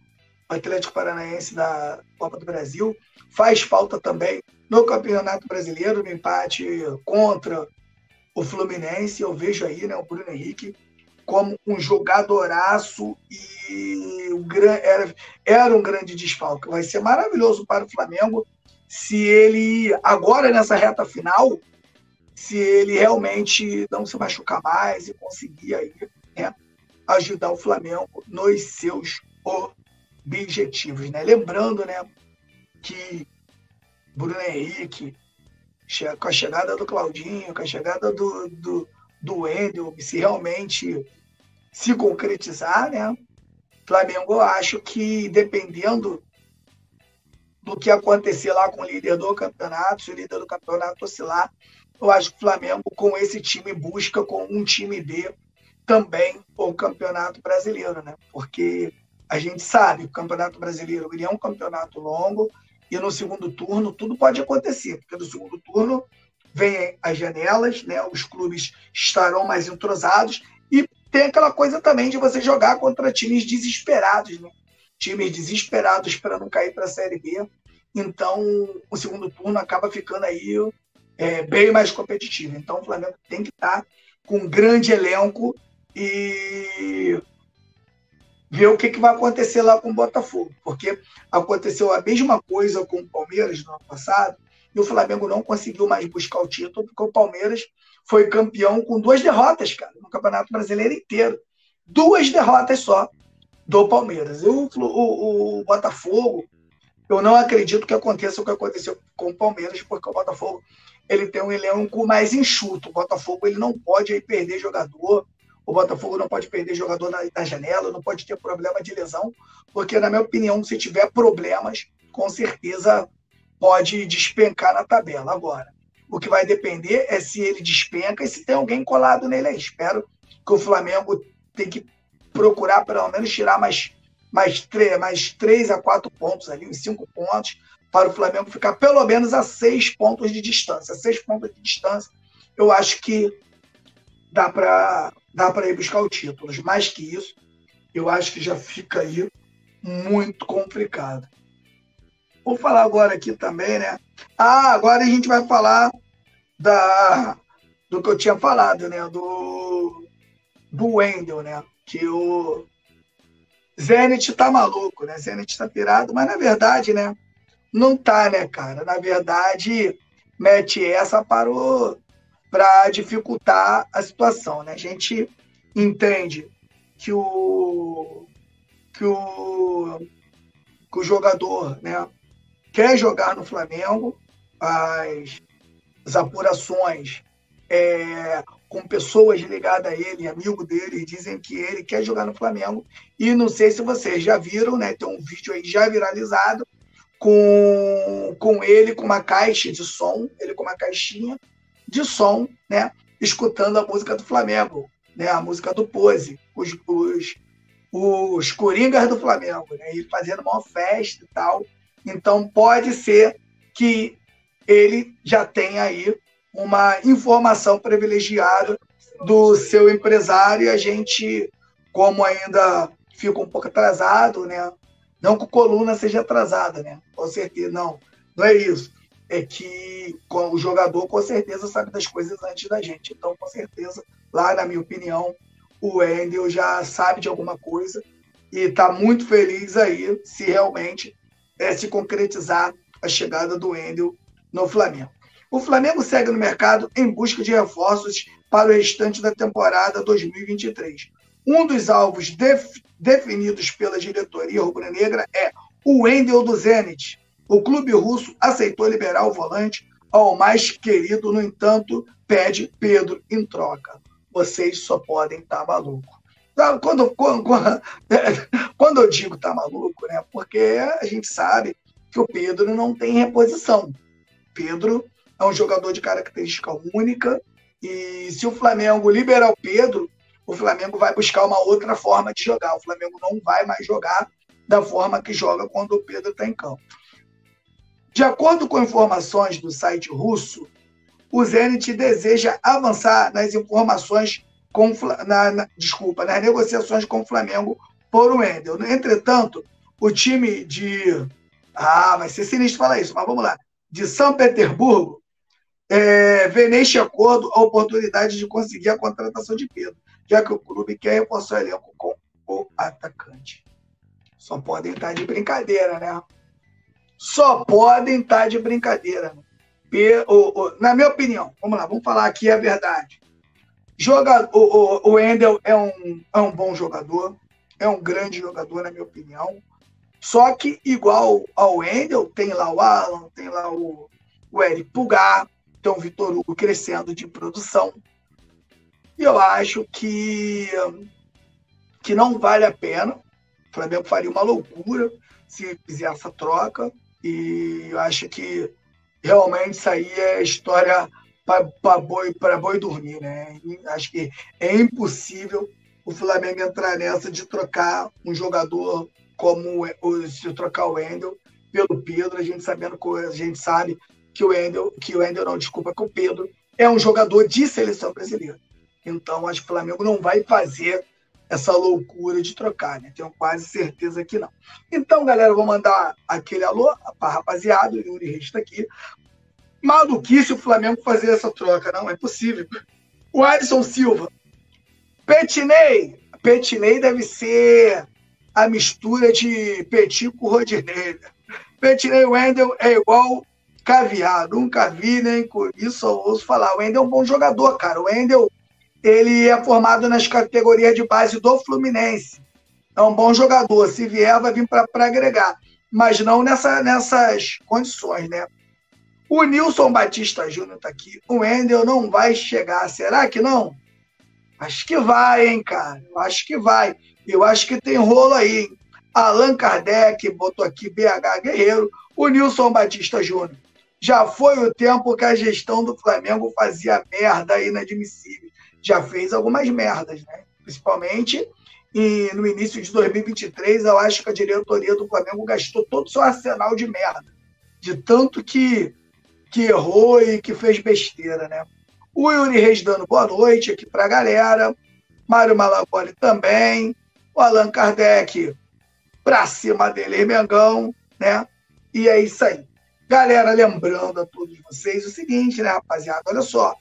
o 0.48 0.54
Atlético 0.54 0.94
Paranaense 0.94 1.54
da 1.54 2.00
Copa 2.18 2.38
do 2.38 2.46
Brasil. 2.46 2.96
Faz 3.30 3.62
falta 3.62 4.00
também 4.00 4.40
no 4.70 4.84
Campeonato 4.84 5.46
Brasileiro, 5.46 6.02
no 6.02 6.10
empate 6.10 6.66
contra 7.04 7.66
o 8.34 8.42
Fluminense. 8.42 9.22
Eu 9.22 9.34
vejo 9.34 9.66
aí 9.66 9.86
né, 9.86 9.96
o 9.96 10.04
Bruno 10.04 10.30
Henrique 10.30 10.74
como 11.24 11.58
um 11.66 11.80
jogadoraço 11.80 13.16
e 13.28 14.30
era, 14.82 15.14
era 15.44 15.76
um 15.76 15.82
grande 15.82 16.14
desfalque. 16.14 16.68
Vai 16.68 16.84
ser 16.84 17.00
maravilhoso 17.00 17.66
para 17.66 17.84
o 17.84 17.90
Flamengo 17.90 18.46
se 18.88 19.16
ele, 19.16 19.99
agora 20.03 20.51
nessa 20.51 20.77
reta 20.77 21.05
final, 21.05 21.59
se 22.35 22.57
ele 22.57 22.99
realmente 22.99 23.87
não 23.90 24.05
se 24.05 24.16
machucar 24.16 24.61
mais 24.62 25.09
e 25.09 25.14
conseguir 25.14 25.75
aí, 25.75 25.92
né, 26.37 26.55
ajudar 27.09 27.51
o 27.51 27.57
Flamengo 27.57 28.22
nos 28.29 28.62
seus 28.62 29.20
objetivos. 29.44 31.11
Né? 31.11 31.22
Lembrando 31.22 31.85
né, 31.85 32.05
que 32.83 33.27
Bruno 34.14 34.40
Henrique, 34.40 35.14
com 36.18 36.29
a 36.29 36.33
chegada 36.33 36.77
do 36.77 36.87
Claudinho, 36.87 37.55
com 37.55 37.62
a 37.62 37.66
chegada 37.66 38.12
do, 38.12 38.49
do, 38.49 38.88
do 39.22 39.40
Wendel, 39.40 39.94
se 39.99 40.18
realmente 40.18 41.05
se 41.72 41.94
concretizar, 41.94 42.90
né? 42.90 43.16
Flamengo, 43.87 44.35
eu 44.35 44.40
acho 44.40 44.81
que 44.81 45.29
dependendo 45.29 46.22
do 47.66 47.76
que 47.76 47.90
acontecer 47.90 48.52
lá 48.52 48.70
com 48.70 48.83
o 48.83 48.85
líder 48.85 49.16
do 49.16 49.35
campeonato, 49.35 50.05
se 50.05 50.12
o 50.12 50.14
líder 50.14 50.38
do 50.38 50.46
campeonato 50.46 51.05
oscilar. 51.05 51.52
Eu 52.00 52.12
acho 52.12 52.31
que 52.31 52.37
o 52.37 52.40
Flamengo, 52.40 52.85
com 52.94 53.16
esse 53.16 53.40
time, 53.40 53.72
busca 53.72 54.24
com 54.24 54.44
um 54.44 54.62
time 54.62 55.00
B 55.00 55.35
também 55.85 56.40
o 56.57 56.72
campeonato 56.72 57.42
brasileiro, 57.42 58.05
né? 58.05 58.14
Porque 58.33 58.92
a 59.29 59.40
gente 59.40 59.61
sabe 59.61 60.05
que 60.05 60.09
o 60.11 60.12
campeonato 60.12 60.61
brasileiro 60.61 61.11
ele 61.12 61.24
é 61.24 61.29
um 61.29 61.37
campeonato 61.37 61.98
longo 61.98 62.48
e 62.88 62.96
no 62.98 63.11
segundo 63.11 63.50
turno 63.50 63.92
tudo 63.92 64.16
pode 64.16 64.40
acontecer, 64.40 64.98
porque 64.98 65.16
no 65.16 65.24
segundo 65.24 65.59
turno 65.59 66.05
vem 66.55 66.96
as 67.02 67.18
janelas, 67.18 67.83
né? 67.83 68.00
Os 68.12 68.22
clubes 68.22 68.72
estarão 68.94 69.44
mais 69.44 69.66
entrosados 69.66 70.40
e 70.70 70.88
tem 71.11 71.22
aquela 71.22 71.52
coisa 71.52 71.81
também 71.81 72.11
de 72.11 72.16
você 72.16 72.40
jogar 72.40 72.76
contra 72.76 73.12
times 73.12 73.44
desesperados, 73.44 74.38
né? 74.38 74.50
Times 74.98 75.32
desesperados 75.32 76.16
para 76.16 76.38
não 76.38 76.48
cair 76.48 76.74
para 76.74 76.85
a 76.85 76.88
Série 76.88 77.18
B. 77.18 77.46
Então, 77.94 78.42
o 78.90 78.96
segundo 78.96 79.30
turno 79.30 79.59
acaba 79.59 79.90
ficando 79.90 80.24
aí 80.24 80.56
é, 81.16 81.42
bem 81.42 81.70
mais 81.70 81.90
competitivo. 81.90 82.56
Então, 82.56 82.80
o 82.80 82.85
Flamengo 82.85 83.14
tem 83.28 83.42
que 83.42 83.50
estar 83.50 83.87
com 84.26 84.38
um 84.38 84.48
grande 84.48 84.92
elenco 84.92 85.54
e 85.94 87.20
ver 88.50 88.66
o 88.66 88.76
que, 88.76 88.90
que 88.90 89.00
vai 89.00 89.14
acontecer 89.14 89.62
lá 89.62 89.80
com 89.80 89.90
o 89.90 89.94
Botafogo. 89.94 90.54
Porque 90.62 91.00
aconteceu 91.30 91.92
a 91.92 92.02
mesma 92.02 92.40
coisa 92.42 92.85
com 92.85 92.98
o 92.98 93.09
Palmeiras 93.09 93.64
no 93.64 93.72
ano 93.72 93.85
passado 93.88 94.37
e 94.74 94.80
o 94.80 94.85
Flamengo 94.85 95.26
não 95.26 95.42
conseguiu 95.42 95.87
mais 95.87 96.04
buscar 96.06 96.40
o 96.40 96.48
título, 96.48 96.87
porque 96.87 97.02
o 97.02 97.12
Palmeiras 97.12 97.62
foi 98.04 98.28
campeão 98.28 98.82
com 98.82 99.00
duas 99.00 99.22
derrotas, 99.22 99.72
cara, 99.72 99.92
no 100.00 100.11
Campeonato 100.11 100.52
Brasileiro 100.52 100.92
inteiro. 100.92 101.38
Duas 101.87 102.30
derrotas 102.30 102.80
só 102.80 103.09
do 103.66 103.88
Palmeiras. 103.88 104.42
O, 104.42 104.68
o, 104.76 105.61
o 105.61 105.64
Botafogo, 105.64 106.44
eu 107.09 107.20
não 107.20 107.35
acredito 107.35 107.87
que 107.87 107.94
aconteça 107.94 108.40
o 108.40 108.44
que 108.44 108.50
aconteceu 108.50 108.98
com 109.16 109.31
o 109.31 109.35
Palmeiras, 109.35 109.83
porque 109.83 110.09
o 110.09 110.12
Botafogo 110.12 110.62
ele 111.09 111.29
tem 111.29 111.42
um 111.42 111.52
elenco 111.52 112.07
mais 112.07 112.33
enxuto. 112.33 112.90
O 112.90 112.92
Botafogo 112.92 113.46
ele 113.46 113.59
não 113.59 113.76
pode 113.79 114.12
aí, 114.12 114.20
perder 114.20 114.59
jogador. 114.59 115.26
O 115.64 115.72
Botafogo 115.72 116.16
não 116.16 116.29
pode 116.29 116.48
perder 116.48 116.74
jogador 116.74 117.11
na, 117.11 117.18
na, 117.35 117.44
janela, 117.44 117.90
não 117.90 118.02
pode 118.02 118.24
ter 118.24 118.37
problema 118.37 118.81
de 118.81 118.94
lesão, 118.94 119.33
porque, 119.72 119.98
na 119.98 120.09
minha 120.09 120.22
opinião, 120.22 120.62
se 120.62 120.79
tiver 120.79 121.11
problemas, 121.11 121.88
com 122.12 122.29
certeza 122.29 123.09
pode 123.59 124.07
despencar 124.07 124.74
na 124.74 124.85
tabela. 124.85 125.33
Agora, 125.33 125.66
o 126.09 126.20
que 126.20 126.29
vai 126.29 126.46
depender 126.46 127.07
é 127.09 127.18
se 127.18 127.40
ele 127.40 127.62
despenca 127.62 128.22
e 128.22 128.29
se 128.29 128.44
tem 128.44 128.55
alguém 128.55 128.85
colado 128.85 129.29
nele. 129.29 129.50
Espero 129.50 130.09
que 130.46 130.52
o 130.52 130.59
Flamengo 130.59 131.20
tenha 131.55 131.68
que 131.68 131.87
procurar, 132.37 132.85
pelo 132.85 133.09
menos, 133.09 133.33
tirar 133.33 133.59
mais, 133.59 133.92
mais, 134.31 134.61
três, 134.61 134.99
mais 134.99 135.33
três 135.33 135.70
a 135.70 135.81
quatro 135.81 136.11
pontos 136.11 136.49
ali, 136.49 136.66
uns 136.66 136.83
cinco 136.83 137.09
pontos, 137.14 137.59
para 137.90 138.09
o 138.09 138.12
Flamengo 138.12 138.51
ficar 138.51 138.75
pelo 138.75 139.05
menos 139.05 139.33
a 139.33 139.42
seis 139.42 139.94
pontos 139.94 140.31
de 140.31 140.40
distância. 140.40 140.94
Seis 140.94 141.22
pontos 141.22 141.55
de 141.55 141.61
distância, 141.61 142.11
eu 142.57 142.70
acho 142.70 143.01
que 143.01 143.33
dá 144.33 144.51
para 144.51 145.12
dá 145.33 145.53
para 145.53 145.68
ir 145.68 145.77
buscar 145.77 146.01
o 146.01 146.09
título. 146.09 146.53
Mais 146.64 146.88
que 146.88 147.14
isso, 147.14 147.35
eu 147.94 148.09
acho 148.09 148.33
que 148.33 148.40
já 148.40 148.57
fica 148.57 149.01
aí 149.01 149.29
muito 149.83 150.44
complicado. 150.46 151.29
Vou 152.44 152.57
falar 152.57 152.83
agora 152.83 153.14
aqui 153.14 153.33
também, 153.33 153.79
né? 153.79 153.99
Ah, 154.37 154.72
agora 154.72 155.03
a 155.03 155.07
gente 155.07 155.29
vai 155.29 155.46
falar 155.46 155.90
da, 156.59 157.37
do 157.90 158.03
que 158.03 158.09
eu 158.09 158.16
tinha 158.16 158.38
falado, 158.38 158.88
né? 158.88 159.09
Do, 159.09 160.07
do 160.70 160.94
Wendel, 160.94 161.42
né? 161.42 161.62
Que 161.87 162.07
o 162.07 162.66
Zenit 163.81 164.33
tá 164.35 164.51
maluco, 164.51 165.07
né? 165.07 165.16
Zenit 165.18 165.57
tá 165.57 165.68
pirado, 165.68 166.12
mas 166.12 166.27
na 166.27 166.37
verdade, 166.37 166.92
né? 166.92 167.16
Não 167.72 167.96
tá, 167.96 168.29
né, 168.29 168.46
cara? 168.49 168.85
Na 168.85 168.99
verdade, 168.99 169.99
mete 170.38 170.85
essa 170.85 171.25
para 171.25 171.51
o 171.51 171.96
para 172.51 172.88
dificultar 172.90 173.87
a 173.92 174.03
situação. 174.03 174.62
Né? 174.62 174.72
A 174.72 174.77
gente 174.79 175.29
entende 175.75 176.51
que 176.96 177.12
o, 177.12 178.27
que 178.94 179.05
o, 179.05 179.99
que 180.90 180.99
o 180.99 181.05
jogador 181.05 181.79
né, 181.83 182.09
quer 182.72 182.96
jogar 182.96 183.37
no 183.37 183.44
Flamengo, 183.44 184.18
as, 184.59 185.42
as 186.07 186.16
apurações 186.16 187.22
é, 187.68 188.42
com 188.68 188.87
pessoas 188.87 189.40
ligadas 189.40 189.92
a 189.92 189.94
ele, 189.94 190.26
amigo 190.26 190.64
dele, 190.64 191.05
dizem 191.05 191.38
que 191.38 191.55
ele 191.57 191.85
quer 191.85 192.02
jogar 192.02 192.26
no 192.26 192.35
Flamengo. 192.35 192.85
E 193.18 193.35
não 193.35 193.48
sei 193.48 193.70
se 193.70 193.83
vocês 193.83 194.22
já 194.22 194.38
viram, 194.38 194.76
né? 194.76 194.94
Tem 194.94 195.09
um 195.09 195.20
vídeo 195.20 195.52
aí 195.52 195.62
já 195.64 195.88
viralizado 195.88 196.66
com, 197.18 198.37
com 198.38 198.62
ele 198.62 198.94
com 198.94 199.05
uma 199.05 199.22
caixa 199.22 199.70
de 199.70 199.85
som, 199.85 200.29
ele 200.40 200.55
com 200.55 200.62
uma 200.62 200.76
caixinha 200.76 201.38
de 201.88 202.05
som, 202.05 202.48
né? 202.68 202.90
Escutando 203.20 203.79
a 203.79 203.87
música 203.87 204.16
do 204.16 204.24
Flamengo, 204.24 204.90
né? 205.14 205.29
A 205.29 205.40
música 205.40 205.72
do 205.72 205.87
Pose, 205.87 206.38
os, 206.55 206.76
os, 206.87 207.37
os 207.92 208.52
Coringas 208.52 209.09
do 209.09 209.18
Flamengo, 209.18 209.68
né? 209.79 209.94
E 209.94 210.02
fazendo 210.05 210.42
uma 210.42 210.61
festa 210.61 211.24
e 211.24 211.29
tal. 211.33 211.64
Então 212.05 212.48
pode 212.48 212.92
ser 212.92 213.37
que 213.74 214.18
ele 214.66 215.14
já 215.24 215.44
tenha 215.46 215.85
aí 215.85 216.16
uma 216.56 216.98
informação 217.04 217.78
privilegiada 217.78 218.78
do 219.24 219.54
seu 219.56 219.88
empresário 219.88 220.66
e 220.66 220.70
a 220.70 220.76
gente, 220.76 221.50
como 221.92 222.24
ainda 222.24 222.90
fica 223.14 223.40
um 223.40 223.48
pouco 223.48 223.68
atrasado, 223.68 224.46
né? 224.46 224.72
Não 225.20 225.36
que 225.36 225.44
a 225.44 225.48
coluna 225.48 225.94
seja 225.94 226.20
atrasada, 226.20 226.82
né? 226.82 227.00
Com 227.14 227.26
certeza, 227.26 227.70
não. 227.70 227.98
Não 228.36 228.44
é 228.44 228.54
isso 228.54 228.96
é 229.28 229.42
que 229.42 230.16
o 230.30 230.58
jogador 230.58 231.06
com 231.08 231.20
certeza 231.20 231.66
sabe 231.66 231.90
das 231.90 232.06
coisas 232.06 232.40
antes 232.42 232.68
da 232.68 232.80
gente. 232.80 233.12
Então, 233.12 233.36
com 233.36 233.46
certeza, 233.46 234.02
lá 234.32 234.54
na 234.54 234.64
minha 234.64 234.80
opinião, 234.80 235.34
o 235.80 235.98
Wendel 235.98 236.48
já 236.48 236.84
sabe 236.84 237.20
de 237.20 237.28
alguma 237.28 237.58
coisa 237.58 238.02
e 238.52 238.60
está 238.60 238.92
muito 238.92 239.26
feliz 239.26 239.76
aí 239.76 240.20
se 240.24 240.44
realmente 240.44 241.14
é, 241.58 241.76
se 241.76 241.88
concretizar 241.88 242.72
a 243.02 243.08
chegada 243.08 243.58
do 243.58 243.70
Wendel 243.70 244.14
no 244.52 244.68
Flamengo. 244.68 245.10
O 245.50 245.61
Flamengo 245.61 246.02
segue 246.02 246.30
no 246.30 246.38
mercado 246.38 246.90
em 246.96 247.11
busca 247.11 247.42
de 247.42 247.52
reforços 247.52 248.26
para 248.50 248.68
o 248.68 248.72
restante 248.72 249.22
da 249.22 249.32
temporada 249.32 250.02
2023. 250.02 251.11
Um 251.46 251.66
dos 251.66 251.88
alvos 251.88 252.30
def 252.30 252.66
definidos 252.98 253.70
pela 253.70 253.98
diretoria 253.98 254.62
rubro-negra 254.62 255.26
é 255.35 255.52
o 255.85 256.02
Wendel 256.02 256.42
do 256.42 256.56
Zenit, 256.56 257.20
o 257.48 257.62
clube 257.62 257.92
russo 257.92 258.35
aceitou 258.40 258.88
liberar 258.88 259.24
o 259.26 259.32
volante 259.32 259.88
ao 260.11 260.37
mais 260.37 260.70
querido, 260.70 261.32
no 261.32 261.40
entanto, 261.40 262.04
pede 262.26 262.72
Pedro 262.80 263.22
em 263.30 263.46
troca. 263.46 264.00
Vocês 264.32 264.80
só 264.80 264.98
podem 264.98 265.40
estar 265.40 265.64
tá 265.64 265.66
maluco. 265.66 266.20
Quando, 266.82 267.11
quando, 267.14 267.44
quando 268.76 269.02
eu 269.02 269.11
digo 269.11 269.37
tá 269.37 269.54
maluco, 269.54 270.06
né? 270.09 270.24
Porque 270.32 270.78
a 271.00 271.04
gente 271.04 271.28
sabe 271.28 271.76
que 272.11 272.18
o 272.18 272.26
Pedro 272.26 272.74
não 272.74 272.94
tem 272.94 273.12
reposição. 273.12 273.92
Pedro 274.52 275.04
é 275.38 275.44
um 275.44 275.53
jogador 275.53 275.92
de 275.92 276.01
característica 276.01 276.70
única 276.94 277.40
e 277.83 278.31
se 278.33 278.46
o 278.46 278.53
Flamengo 278.53 279.11
liberar 279.11 279.51
o 279.51 279.57
Pedro, 279.57 280.11
o 280.46 280.55
Flamengo 280.55 280.99
vai 280.99 281.14
buscar 281.14 281.44
uma 281.44 281.59
outra 281.59 281.94
forma 281.94 282.33
de 282.33 282.42
jogar. 282.42 282.77
O 282.77 282.81
Flamengo 282.81 283.18
não 283.20 283.40
vai 283.44 283.66
mais 283.66 283.85
jogar 283.85 284.31
da 284.66 284.83
forma 284.83 285.22
que 285.22 285.33
joga 285.33 285.68
quando 285.68 285.92
o 285.92 286.03
Pedro 286.03 286.31
está 286.31 286.46
em 286.46 286.55
campo. 286.55 286.81
De 288.12 288.25
acordo 288.25 288.66
com 288.66 288.83
informações 288.83 289.61
do 289.61 289.70
site 289.70 290.09
russo, 290.11 290.66
o 291.31 291.44
Zenit 291.44 291.92
deseja 291.92 292.59
avançar 292.62 293.33
nas 293.35 293.55
informações 293.55 294.44
com 294.72 294.92
na, 295.27 295.51
na, 295.53 295.68
desculpa, 295.77 296.25
nas 296.25 296.42
negociações 296.42 297.05
com 297.05 297.20
o 297.20 297.27
Flamengo 297.27 297.79
por 298.11 298.33
o 298.33 298.38
Wendel. 298.38 298.83
Entretanto, 298.87 299.64
o 300.01 300.11
time 300.11 300.64
de 300.64 301.27
ah, 301.75 302.16
vai 302.16 302.29
ser 302.29 302.44
sinistro 302.44 302.79
falar 302.79 303.01
isso, 303.01 303.14
mas 303.14 303.27
vamos 303.27 303.44
lá. 303.44 303.59
De 303.90 304.07
São 304.07 304.35
Petersburgo 304.35 305.22
é, 305.88 306.49
vê 306.49 306.68
neste 306.68 306.99
acordo 306.99 307.51
a 307.55 307.61
oportunidade 307.61 308.37
de 308.37 308.46
conseguir 308.46 308.88
a 308.88 308.99
contratação 308.99 309.55
de 309.55 309.68
Pedro, 309.68 309.96
já 310.27 310.42
que 310.42 310.53
o 310.53 310.59
clube 310.59 310.99
quer 310.99 311.20
reforçar 311.20 311.57
o 311.57 311.66
elenco 311.66 311.94
com 311.96 312.14
o 312.46 312.66
atacante. 312.77 313.64
Só 314.37 314.61
podem 314.61 314.92
estar 314.92 315.12
de 315.12 315.25
brincadeira, 315.25 315.99
né? 315.99 316.22
só 317.18 317.64
podem 317.64 318.20
estar 318.20 318.49
de 318.49 318.59
brincadeira. 318.59 319.37
Na 320.81 320.94
minha 320.94 321.09
opinião, 321.09 321.53
vamos 321.61 321.79
lá, 321.79 321.87
vamos 321.87 322.05
falar 322.05 322.27
aqui 322.27 322.51
a 322.51 322.57
verdade. 322.57 323.20
Joga, 323.96 324.49
o, 324.53 324.59
o, 324.59 325.11
o 325.11 325.12
Wendel 325.14 325.59
é 325.64 325.75
um, 325.75 326.22
é 326.35 326.38
um 326.38 326.53
bom 326.53 326.75
jogador, 326.75 327.35
é 327.79 327.88
um 327.88 328.01
grande 328.01 328.40
jogador, 328.40 328.83
na 328.83 328.90
minha 328.90 329.03
opinião. 329.03 329.62
Só 330.20 330.55
que, 330.55 330.81
igual 330.85 331.44
ao 331.55 331.79
Wendel, 331.79 332.27
tem 332.35 332.53
lá 332.53 332.70
o 332.70 332.81
Alan, 332.81 333.29
tem 333.35 333.49
lá 333.49 333.72
o, 333.72 334.11
o 334.53 334.62
Eric 334.62 334.90
Pulgar, 334.90 335.49
tem 335.82 335.92
o 335.92 336.00
Vitor 336.00 336.32
Hugo 336.36 336.54
crescendo 336.54 337.14
de 337.14 337.26
produção. 337.26 337.94
E 339.18 339.22
eu 339.22 339.38
acho 339.38 339.84
que, 339.90 340.68
que 342.02 342.14
não 342.14 342.38
vale 342.38 342.64
a 342.64 342.72
pena. 342.72 343.14
O 343.14 343.22
Flamengo 343.72 344.04
faria 344.04 344.30
uma 344.30 344.42
loucura 344.42 345.10
se 345.46 345.78
fizer 345.86 346.10
essa 346.10 346.30
troca 346.30 346.92
E 347.22 347.88
eu 347.90 347.98
acho 348.00 348.28
que 348.28 348.70
realmente 349.22 349.78
isso 349.78 349.88
aí 349.88 350.10
é 350.10 350.42
história 350.42 351.08
para 351.44 351.98
boi, 351.98 352.34
boi 352.60 352.78
dormir, 352.78 353.20
né? 353.20 353.60
Acho 353.88 354.10
que 354.10 354.30
é 354.58 354.74
impossível 354.74 355.68
o 356.04 356.12
Flamengo 356.12 356.60
entrar 356.60 356.98
nessa 356.98 357.30
de 357.30 357.46
trocar 357.46 358.10
um 358.24 358.34
jogador 358.34 359.08
como 359.36 359.86
se 360.28 360.52
trocar 360.52 360.86
o 360.86 360.92
Wendel 360.92 361.36
pelo 361.72 362.02
Pedro, 362.02 362.38
a 362.38 362.42
gente 362.42 362.62
sabendo 362.62 362.98
a 363.16 363.30
gente 363.30 363.58
sabe 363.58 363.98
que 364.37 364.44
o 364.44 364.49
Wendel, 364.49 364.92
que 365.01 365.16
o 365.16 365.44
não, 365.46 365.57
desculpa, 365.57 365.94
que 365.94 366.03
o 366.03 366.11
Pedro 366.11 366.46
é 366.77 366.87
um 366.87 366.99
jogador 366.99 367.49
de 367.49 367.66
seleção 367.66 368.12
brasileira. 368.12 368.61
Então, 369.05 369.49
acho 369.49 369.61
que 369.61 369.64
o 369.64 369.68
Flamengo 369.68 370.05
não 370.05 370.20
vai 370.20 370.42
fazer 370.42 371.03
essa 371.49 371.72
loucura 371.72 372.42
de 372.42 372.55
trocar, 372.55 373.01
né? 373.01 373.11
Tenho 373.16 373.33
quase 373.38 373.64
certeza 373.64 374.22
que 374.27 374.38
não. 374.38 374.51
Então, 374.92 375.25
galera, 375.25 375.55
vou 375.55 375.64
mandar 375.64 376.14
aquele 376.29 376.64
alô 376.64 376.94
para 377.18 377.33
rapaziada, 377.33 377.96
o 377.96 377.99
Yuri 377.99 378.33
Reis 378.33 378.44
está 378.44 378.59
aqui. 378.59 378.87
Maluquice 379.83 380.53
o 380.53 380.59
Flamengo 380.59 381.01
fazer 381.03 381.31
essa 381.31 381.51
troca, 381.51 381.90
não 381.90 382.11
é 382.11 382.16
possível. 382.16 382.66
O 383.33 383.42
Alisson 383.42 383.83
Silva. 383.83 384.31
Petinei. 385.25 386.20
Petinei 386.42 387.01
deve 387.01 387.22
ser 387.22 388.07
a 388.55 388.68
mistura 388.68 389.33
de 389.33 389.83
Petit 389.85 390.31
com 390.31 390.49
Rodinei. 390.49 391.18
Petinei 391.81 392.27
Wendel 392.27 392.77
é 392.79 392.92
igual 392.92 393.46
caviar. 393.87 394.49
Nunca 394.49 394.90
vi, 394.90 395.22
nem 395.22 395.49
isso 395.77 396.05
eu 396.05 396.11
ouço 396.11 396.44
falar. 396.44 396.75
O 396.75 396.79
Wendel 396.79 397.03
é 397.03 397.07
um 397.07 397.09
bom 397.09 397.25
jogador, 397.25 397.79
cara. 397.79 398.01
O 398.01 398.05
Wendel 398.05 398.51
ele 399.03 399.49
é 399.49 399.62
formado 399.62 400.09
nas 400.09 400.27
categorias 400.27 400.94
de 400.96 401.07
base 401.07 401.40
do 401.40 401.59
Fluminense. 401.61 402.42
É 402.96 403.01
um 403.01 403.14
bom 403.14 403.33
jogador. 403.33 403.88
Se 403.88 404.09
vier, 404.09 404.40
vai 404.40 404.53
vir 404.53 404.66
para 404.68 405.07
agregar. 405.07 405.57
Mas 405.90 406.18
não 406.18 406.42
nessa, 406.42 406.83
nessas 406.83 407.59
condições, 407.64 408.29
né? 408.29 408.46
O 409.29 409.44
Nilson 409.44 409.92
Batista 409.92 410.51
Júnior 410.51 410.77
está 410.77 410.88
aqui. 410.88 411.20
O 411.29 411.38
Wendel 411.38 411.85
não 411.85 412.11
vai 412.11 412.35
chegar. 412.35 412.88
Será 412.88 413.29
que 413.29 413.40
não? 413.40 413.75
Acho 414.59 414.85
que 414.85 414.99
vai, 414.99 415.46
hein, 415.46 415.62
cara? 415.62 416.03
Acho 416.16 416.44
que 416.44 416.59
vai. 416.59 416.96
Eu 417.27 417.44
acho 417.44 417.66
que 417.66 417.81
tem 417.81 417.96
rolo 417.96 418.35
aí. 418.35 418.61
Hein? 418.62 418.79
Allan 419.14 419.57
Kardec 419.57 420.29
botou 420.31 420.64
aqui 420.64 420.90
BH 420.90 421.42
Guerreiro. 421.42 421.90
O 422.16 422.29
Nilson 422.29 422.72
Batista 422.72 423.22
Júnior. 423.22 423.57
Já 424.00 424.26
foi 424.26 424.59
o 424.59 424.74
tempo 424.74 425.16
que 425.16 425.24
a 425.24 425.35
gestão 425.35 425.85
do 425.85 425.96
Flamengo 425.96 426.52
fazia 426.54 427.04
merda 427.11 427.61
inadmissível. 427.61 428.50
Já 428.82 429.02
fez 429.02 429.32
algumas 429.32 429.68
merdas, 429.68 430.24
né? 430.24 430.44
Principalmente 430.62 431.48
e 431.98 432.30
no 432.35 432.46
início 432.46 432.82
de 432.82 432.92
2023, 432.92 433.87
eu 433.87 433.96
acho 433.96 434.22
que 434.22 434.28
a 434.28 434.32
diretoria 434.35 434.94
do 434.94 435.09
Flamengo 435.09 435.46
gastou 435.46 435.82
todo 435.87 436.06
o 436.06 436.11
seu 436.11 436.20
arsenal 436.20 436.76
de 436.76 436.87
merda. 436.87 437.24
De 437.80 437.96
tanto 437.96 438.44
que 438.44 438.94
que 439.50 439.62
errou 439.62 440.20
e 440.20 440.42
que 440.42 440.54
fez 440.54 440.78
besteira, 440.80 441.48
né? 441.48 441.64
O 442.14 442.30
Yuri 442.30 442.61
Reis 442.61 442.82
dando 442.82 443.06
boa 443.06 443.26
noite 443.26 443.72
aqui 443.72 443.87
para 443.87 444.04
a 444.04 444.09
galera. 444.09 444.76
Mário 445.26 445.56
Malagoli 445.56 446.12
também. 446.12 446.94
O 447.35 447.40
Allan 447.40 447.70
Kardec 447.70 448.54
para 449.24 449.46
cima 449.46 449.88
dele, 449.88 450.26
Mengão, 450.26 450.94
né? 451.18 451.46
E 451.94 452.11
é 452.11 452.20
isso 452.20 452.44
aí. 452.44 452.66
Galera, 453.08 453.52
lembrando 453.52 454.20
a 454.20 454.26
todos 454.26 454.58
vocês 454.68 455.06
o 455.06 455.10
seguinte, 455.10 455.62
né, 455.62 455.70
rapaziada? 455.70 456.22
Olha 456.26 456.42
só. 456.42 456.74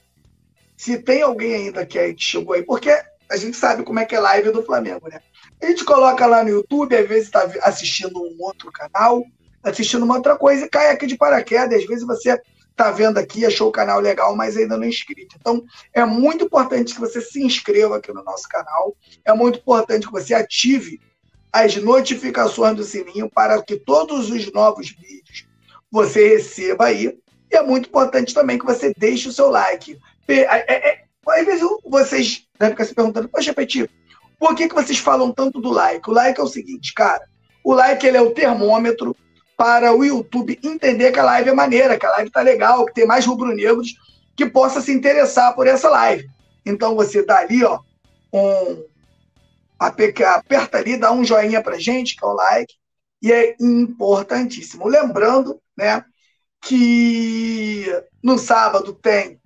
Se 0.76 0.98
tem 0.98 1.22
alguém 1.22 1.54
ainda 1.54 1.86
que 1.86 2.16
chegou 2.18 2.54
aí, 2.54 2.64
porque 2.64 2.90
a 3.30 3.36
gente 3.36 3.56
sabe 3.56 3.84
como 3.84 4.00
é 4.00 4.04
que 4.04 4.14
é 4.16 4.20
live 4.20 4.50
do 4.50 4.62
Flamengo, 4.62 5.08
né? 5.08 5.20
A 5.62 5.66
gente 5.66 5.84
coloca 5.84 6.26
lá 6.26 6.42
no 6.42 6.50
YouTube, 6.50 6.96
às 6.96 7.08
vezes 7.08 7.26
está 7.26 7.48
assistindo 7.62 8.20
um 8.20 8.36
outro 8.40 8.72
canal, 8.72 9.24
assistindo 9.62 10.02
uma 10.04 10.16
outra 10.16 10.36
coisa 10.36 10.64
e 10.64 10.68
cai 10.68 10.90
aqui 10.90 11.06
de 11.06 11.16
paraquedas. 11.16 11.80
Às 11.80 11.86
vezes 11.86 12.04
você 12.04 12.40
está 12.68 12.90
vendo 12.90 13.18
aqui, 13.18 13.46
achou 13.46 13.68
o 13.68 13.72
canal 13.72 14.00
legal, 14.00 14.34
mas 14.34 14.56
ainda 14.56 14.76
não 14.76 14.84
é 14.84 14.88
inscrito. 14.88 15.36
Então, 15.40 15.64
é 15.94 16.04
muito 16.04 16.44
importante 16.44 16.92
que 16.92 17.00
você 17.00 17.20
se 17.20 17.40
inscreva 17.40 17.98
aqui 17.98 18.12
no 18.12 18.24
nosso 18.24 18.48
canal. 18.48 18.96
É 19.24 19.32
muito 19.32 19.60
importante 19.60 20.06
que 20.06 20.12
você 20.12 20.34
ative 20.34 21.00
as 21.52 21.76
notificações 21.76 22.76
do 22.76 22.82
sininho 22.82 23.30
para 23.30 23.62
que 23.62 23.76
todos 23.76 24.28
os 24.28 24.52
novos 24.52 24.90
vídeos 24.90 25.45
você 25.96 26.28
receba 26.28 26.86
aí. 26.86 27.18
E 27.50 27.56
é 27.56 27.62
muito 27.62 27.88
importante 27.88 28.34
também 28.34 28.58
que 28.58 28.66
você 28.66 28.92
deixe 28.96 29.28
o 29.28 29.32
seu 29.32 29.48
like. 29.48 29.98
É, 30.28 30.34
é, 30.34 30.90
é, 30.90 31.04
às 31.26 31.46
vezes 31.46 31.62
vocês 31.84 32.46
devem 32.58 32.74
ficar 32.74 32.84
se 32.84 32.94
perguntando, 32.94 33.28
poxa, 33.28 33.54
Petit, 33.54 33.90
por 34.38 34.54
que, 34.54 34.68
que 34.68 34.74
vocês 34.74 34.98
falam 34.98 35.32
tanto 35.32 35.60
do 35.60 35.70
like? 35.70 36.08
O 36.08 36.12
like 36.12 36.38
é 36.38 36.42
o 36.42 36.48
seguinte, 36.48 36.92
cara, 36.92 37.24
o 37.64 37.72
like 37.72 38.06
ele 38.06 38.16
é 38.16 38.20
o 38.20 38.32
termômetro 38.32 39.16
para 39.56 39.94
o 39.94 40.04
YouTube 40.04 40.58
entender 40.62 41.12
que 41.12 41.18
a 41.18 41.24
live 41.24 41.48
é 41.48 41.54
maneira, 41.54 41.98
que 41.98 42.04
a 42.04 42.10
live 42.10 42.30
tá 42.30 42.42
legal, 42.42 42.84
que 42.84 42.92
tem 42.92 43.06
mais 43.06 43.24
rubro-negros 43.24 43.94
que 44.36 44.44
possa 44.44 44.82
se 44.82 44.92
interessar 44.92 45.54
por 45.54 45.66
essa 45.66 45.88
live. 45.88 46.28
Então 46.64 46.94
você 46.94 47.24
dá 47.24 47.38
ali, 47.38 47.64
ó, 47.64 47.80
um 48.32 48.84
aperta 49.78 50.78
ali, 50.78 50.98
dá 50.98 51.10
um 51.10 51.24
joinha 51.24 51.62
pra 51.62 51.78
gente, 51.78 52.16
que 52.16 52.24
é 52.24 52.28
o 52.28 52.34
like, 52.34 52.74
e 53.26 53.32
é 53.32 53.56
importantíssimo. 53.58 54.86
Lembrando, 54.86 55.60
né, 55.76 56.04
que 56.62 57.86
no 58.22 58.38
sábado 58.38 58.92
tem 58.92 59.40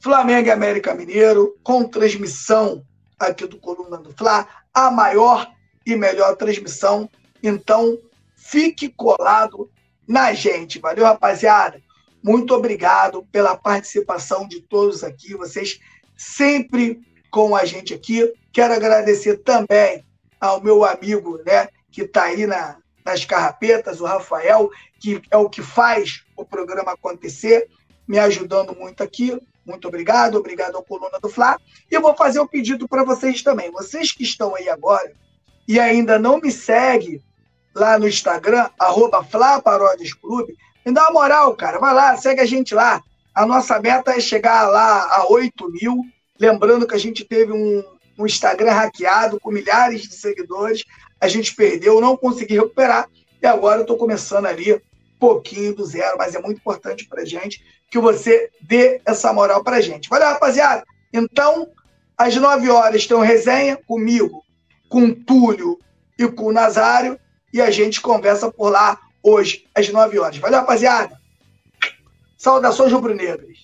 Flamengo 0.00 0.48
e 0.48 0.50
América 0.50 0.92
Mineiro, 0.92 1.56
com 1.62 1.84
transmissão 1.84 2.84
aqui 3.16 3.46
do 3.46 3.60
Coluna 3.60 3.96
do 3.96 4.12
Fla, 4.12 4.48
a 4.74 4.90
maior 4.90 5.48
e 5.86 5.94
melhor 5.94 6.34
transmissão. 6.34 7.08
Então, 7.40 7.96
fique 8.34 8.88
colado 8.88 9.70
na 10.06 10.32
gente. 10.32 10.80
Valeu, 10.80 11.04
rapaziada? 11.04 11.80
Muito 12.20 12.52
obrigado 12.56 13.24
pela 13.30 13.56
participação 13.56 14.48
de 14.48 14.62
todos 14.62 15.04
aqui. 15.04 15.36
Vocês 15.36 15.78
sempre 16.16 17.00
com 17.30 17.54
a 17.54 17.64
gente 17.64 17.94
aqui. 17.94 18.32
Quero 18.52 18.74
agradecer 18.74 19.36
também 19.44 20.04
ao 20.40 20.60
meu 20.60 20.84
amigo, 20.84 21.40
né, 21.46 21.68
que 21.94 22.02
está 22.02 22.24
aí 22.24 22.44
na, 22.44 22.76
nas 23.04 23.24
carrapetas, 23.24 24.00
o 24.00 24.04
Rafael, 24.04 24.68
que 24.98 25.22
é 25.30 25.36
o 25.36 25.48
que 25.48 25.62
faz 25.62 26.24
o 26.36 26.44
programa 26.44 26.92
acontecer, 26.92 27.68
me 28.06 28.18
ajudando 28.18 28.74
muito 28.74 29.00
aqui. 29.00 29.40
Muito 29.64 29.86
obrigado, 29.86 30.36
obrigado 30.36 30.74
ao 30.74 30.82
Coluna 30.82 31.20
do 31.22 31.28
Fla. 31.28 31.56
E 31.88 31.94
eu 31.94 32.02
vou 32.02 32.14
fazer 32.16 32.40
um 32.40 32.48
pedido 32.48 32.88
para 32.88 33.04
vocês 33.04 33.42
também. 33.44 33.70
Vocês 33.70 34.10
que 34.10 34.24
estão 34.24 34.56
aí 34.56 34.68
agora 34.68 35.12
e 35.68 35.78
ainda 35.78 36.18
não 36.18 36.40
me 36.40 36.50
seguem 36.50 37.22
lá 37.72 37.96
no 37.96 38.08
Instagram, 38.08 38.68
arroba 38.78 39.24
me 40.84 40.92
dá 40.92 41.02
uma 41.04 41.12
moral, 41.12 41.54
cara. 41.54 41.78
Vai 41.78 41.94
lá, 41.94 42.16
segue 42.16 42.40
a 42.40 42.44
gente 42.44 42.74
lá. 42.74 43.00
A 43.32 43.46
nossa 43.46 43.78
meta 43.80 44.10
é 44.10 44.20
chegar 44.20 44.68
lá 44.68 45.16
a 45.16 45.28
8 45.30 45.70
mil. 45.70 46.02
Lembrando 46.38 46.86
que 46.86 46.94
a 46.94 46.98
gente 46.98 47.24
teve 47.24 47.52
um, 47.52 47.84
um 48.18 48.26
Instagram 48.26 48.72
hackeado 48.72 49.40
com 49.40 49.50
milhares 49.50 50.02
de 50.02 50.14
seguidores. 50.14 50.84
A 51.20 51.28
gente 51.28 51.54
perdeu, 51.54 52.00
não 52.00 52.16
consegui 52.16 52.54
recuperar. 52.54 53.08
E 53.42 53.46
agora 53.46 53.78
eu 53.78 53.82
estou 53.82 53.96
começando 53.96 54.46
ali, 54.46 54.80
pouquinho 55.18 55.74
do 55.74 55.84
zero, 55.84 56.16
mas 56.18 56.34
é 56.34 56.40
muito 56.40 56.58
importante 56.58 57.06
para 57.06 57.24
gente 57.24 57.64
que 57.90 57.98
você 57.98 58.50
dê 58.60 59.00
essa 59.04 59.32
moral 59.32 59.62
para 59.62 59.80
gente. 59.80 60.08
Valeu, 60.08 60.28
rapaziada. 60.28 60.84
Então, 61.12 61.68
às 62.16 62.34
9 62.34 62.68
horas 62.70 63.06
tem 63.06 63.16
um 63.16 63.20
resenha 63.20 63.76
comigo, 63.76 64.44
com 64.88 65.12
Túlio 65.14 65.78
e 66.18 66.26
com 66.28 66.46
o 66.46 66.52
Nazário 66.52 67.18
e 67.52 67.60
a 67.60 67.70
gente 67.70 68.00
conversa 68.00 68.50
por 68.50 68.68
lá 68.68 68.98
hoje, 69.22 69.64
às 69.74 69.88
9 69.88 70.18
horas. 70.18 70.38
Valeu, 70.38 70.58
rapaziada! 70.58 71.16
Saudações 72.36 72.92
rubro-negras! 72.92 73.63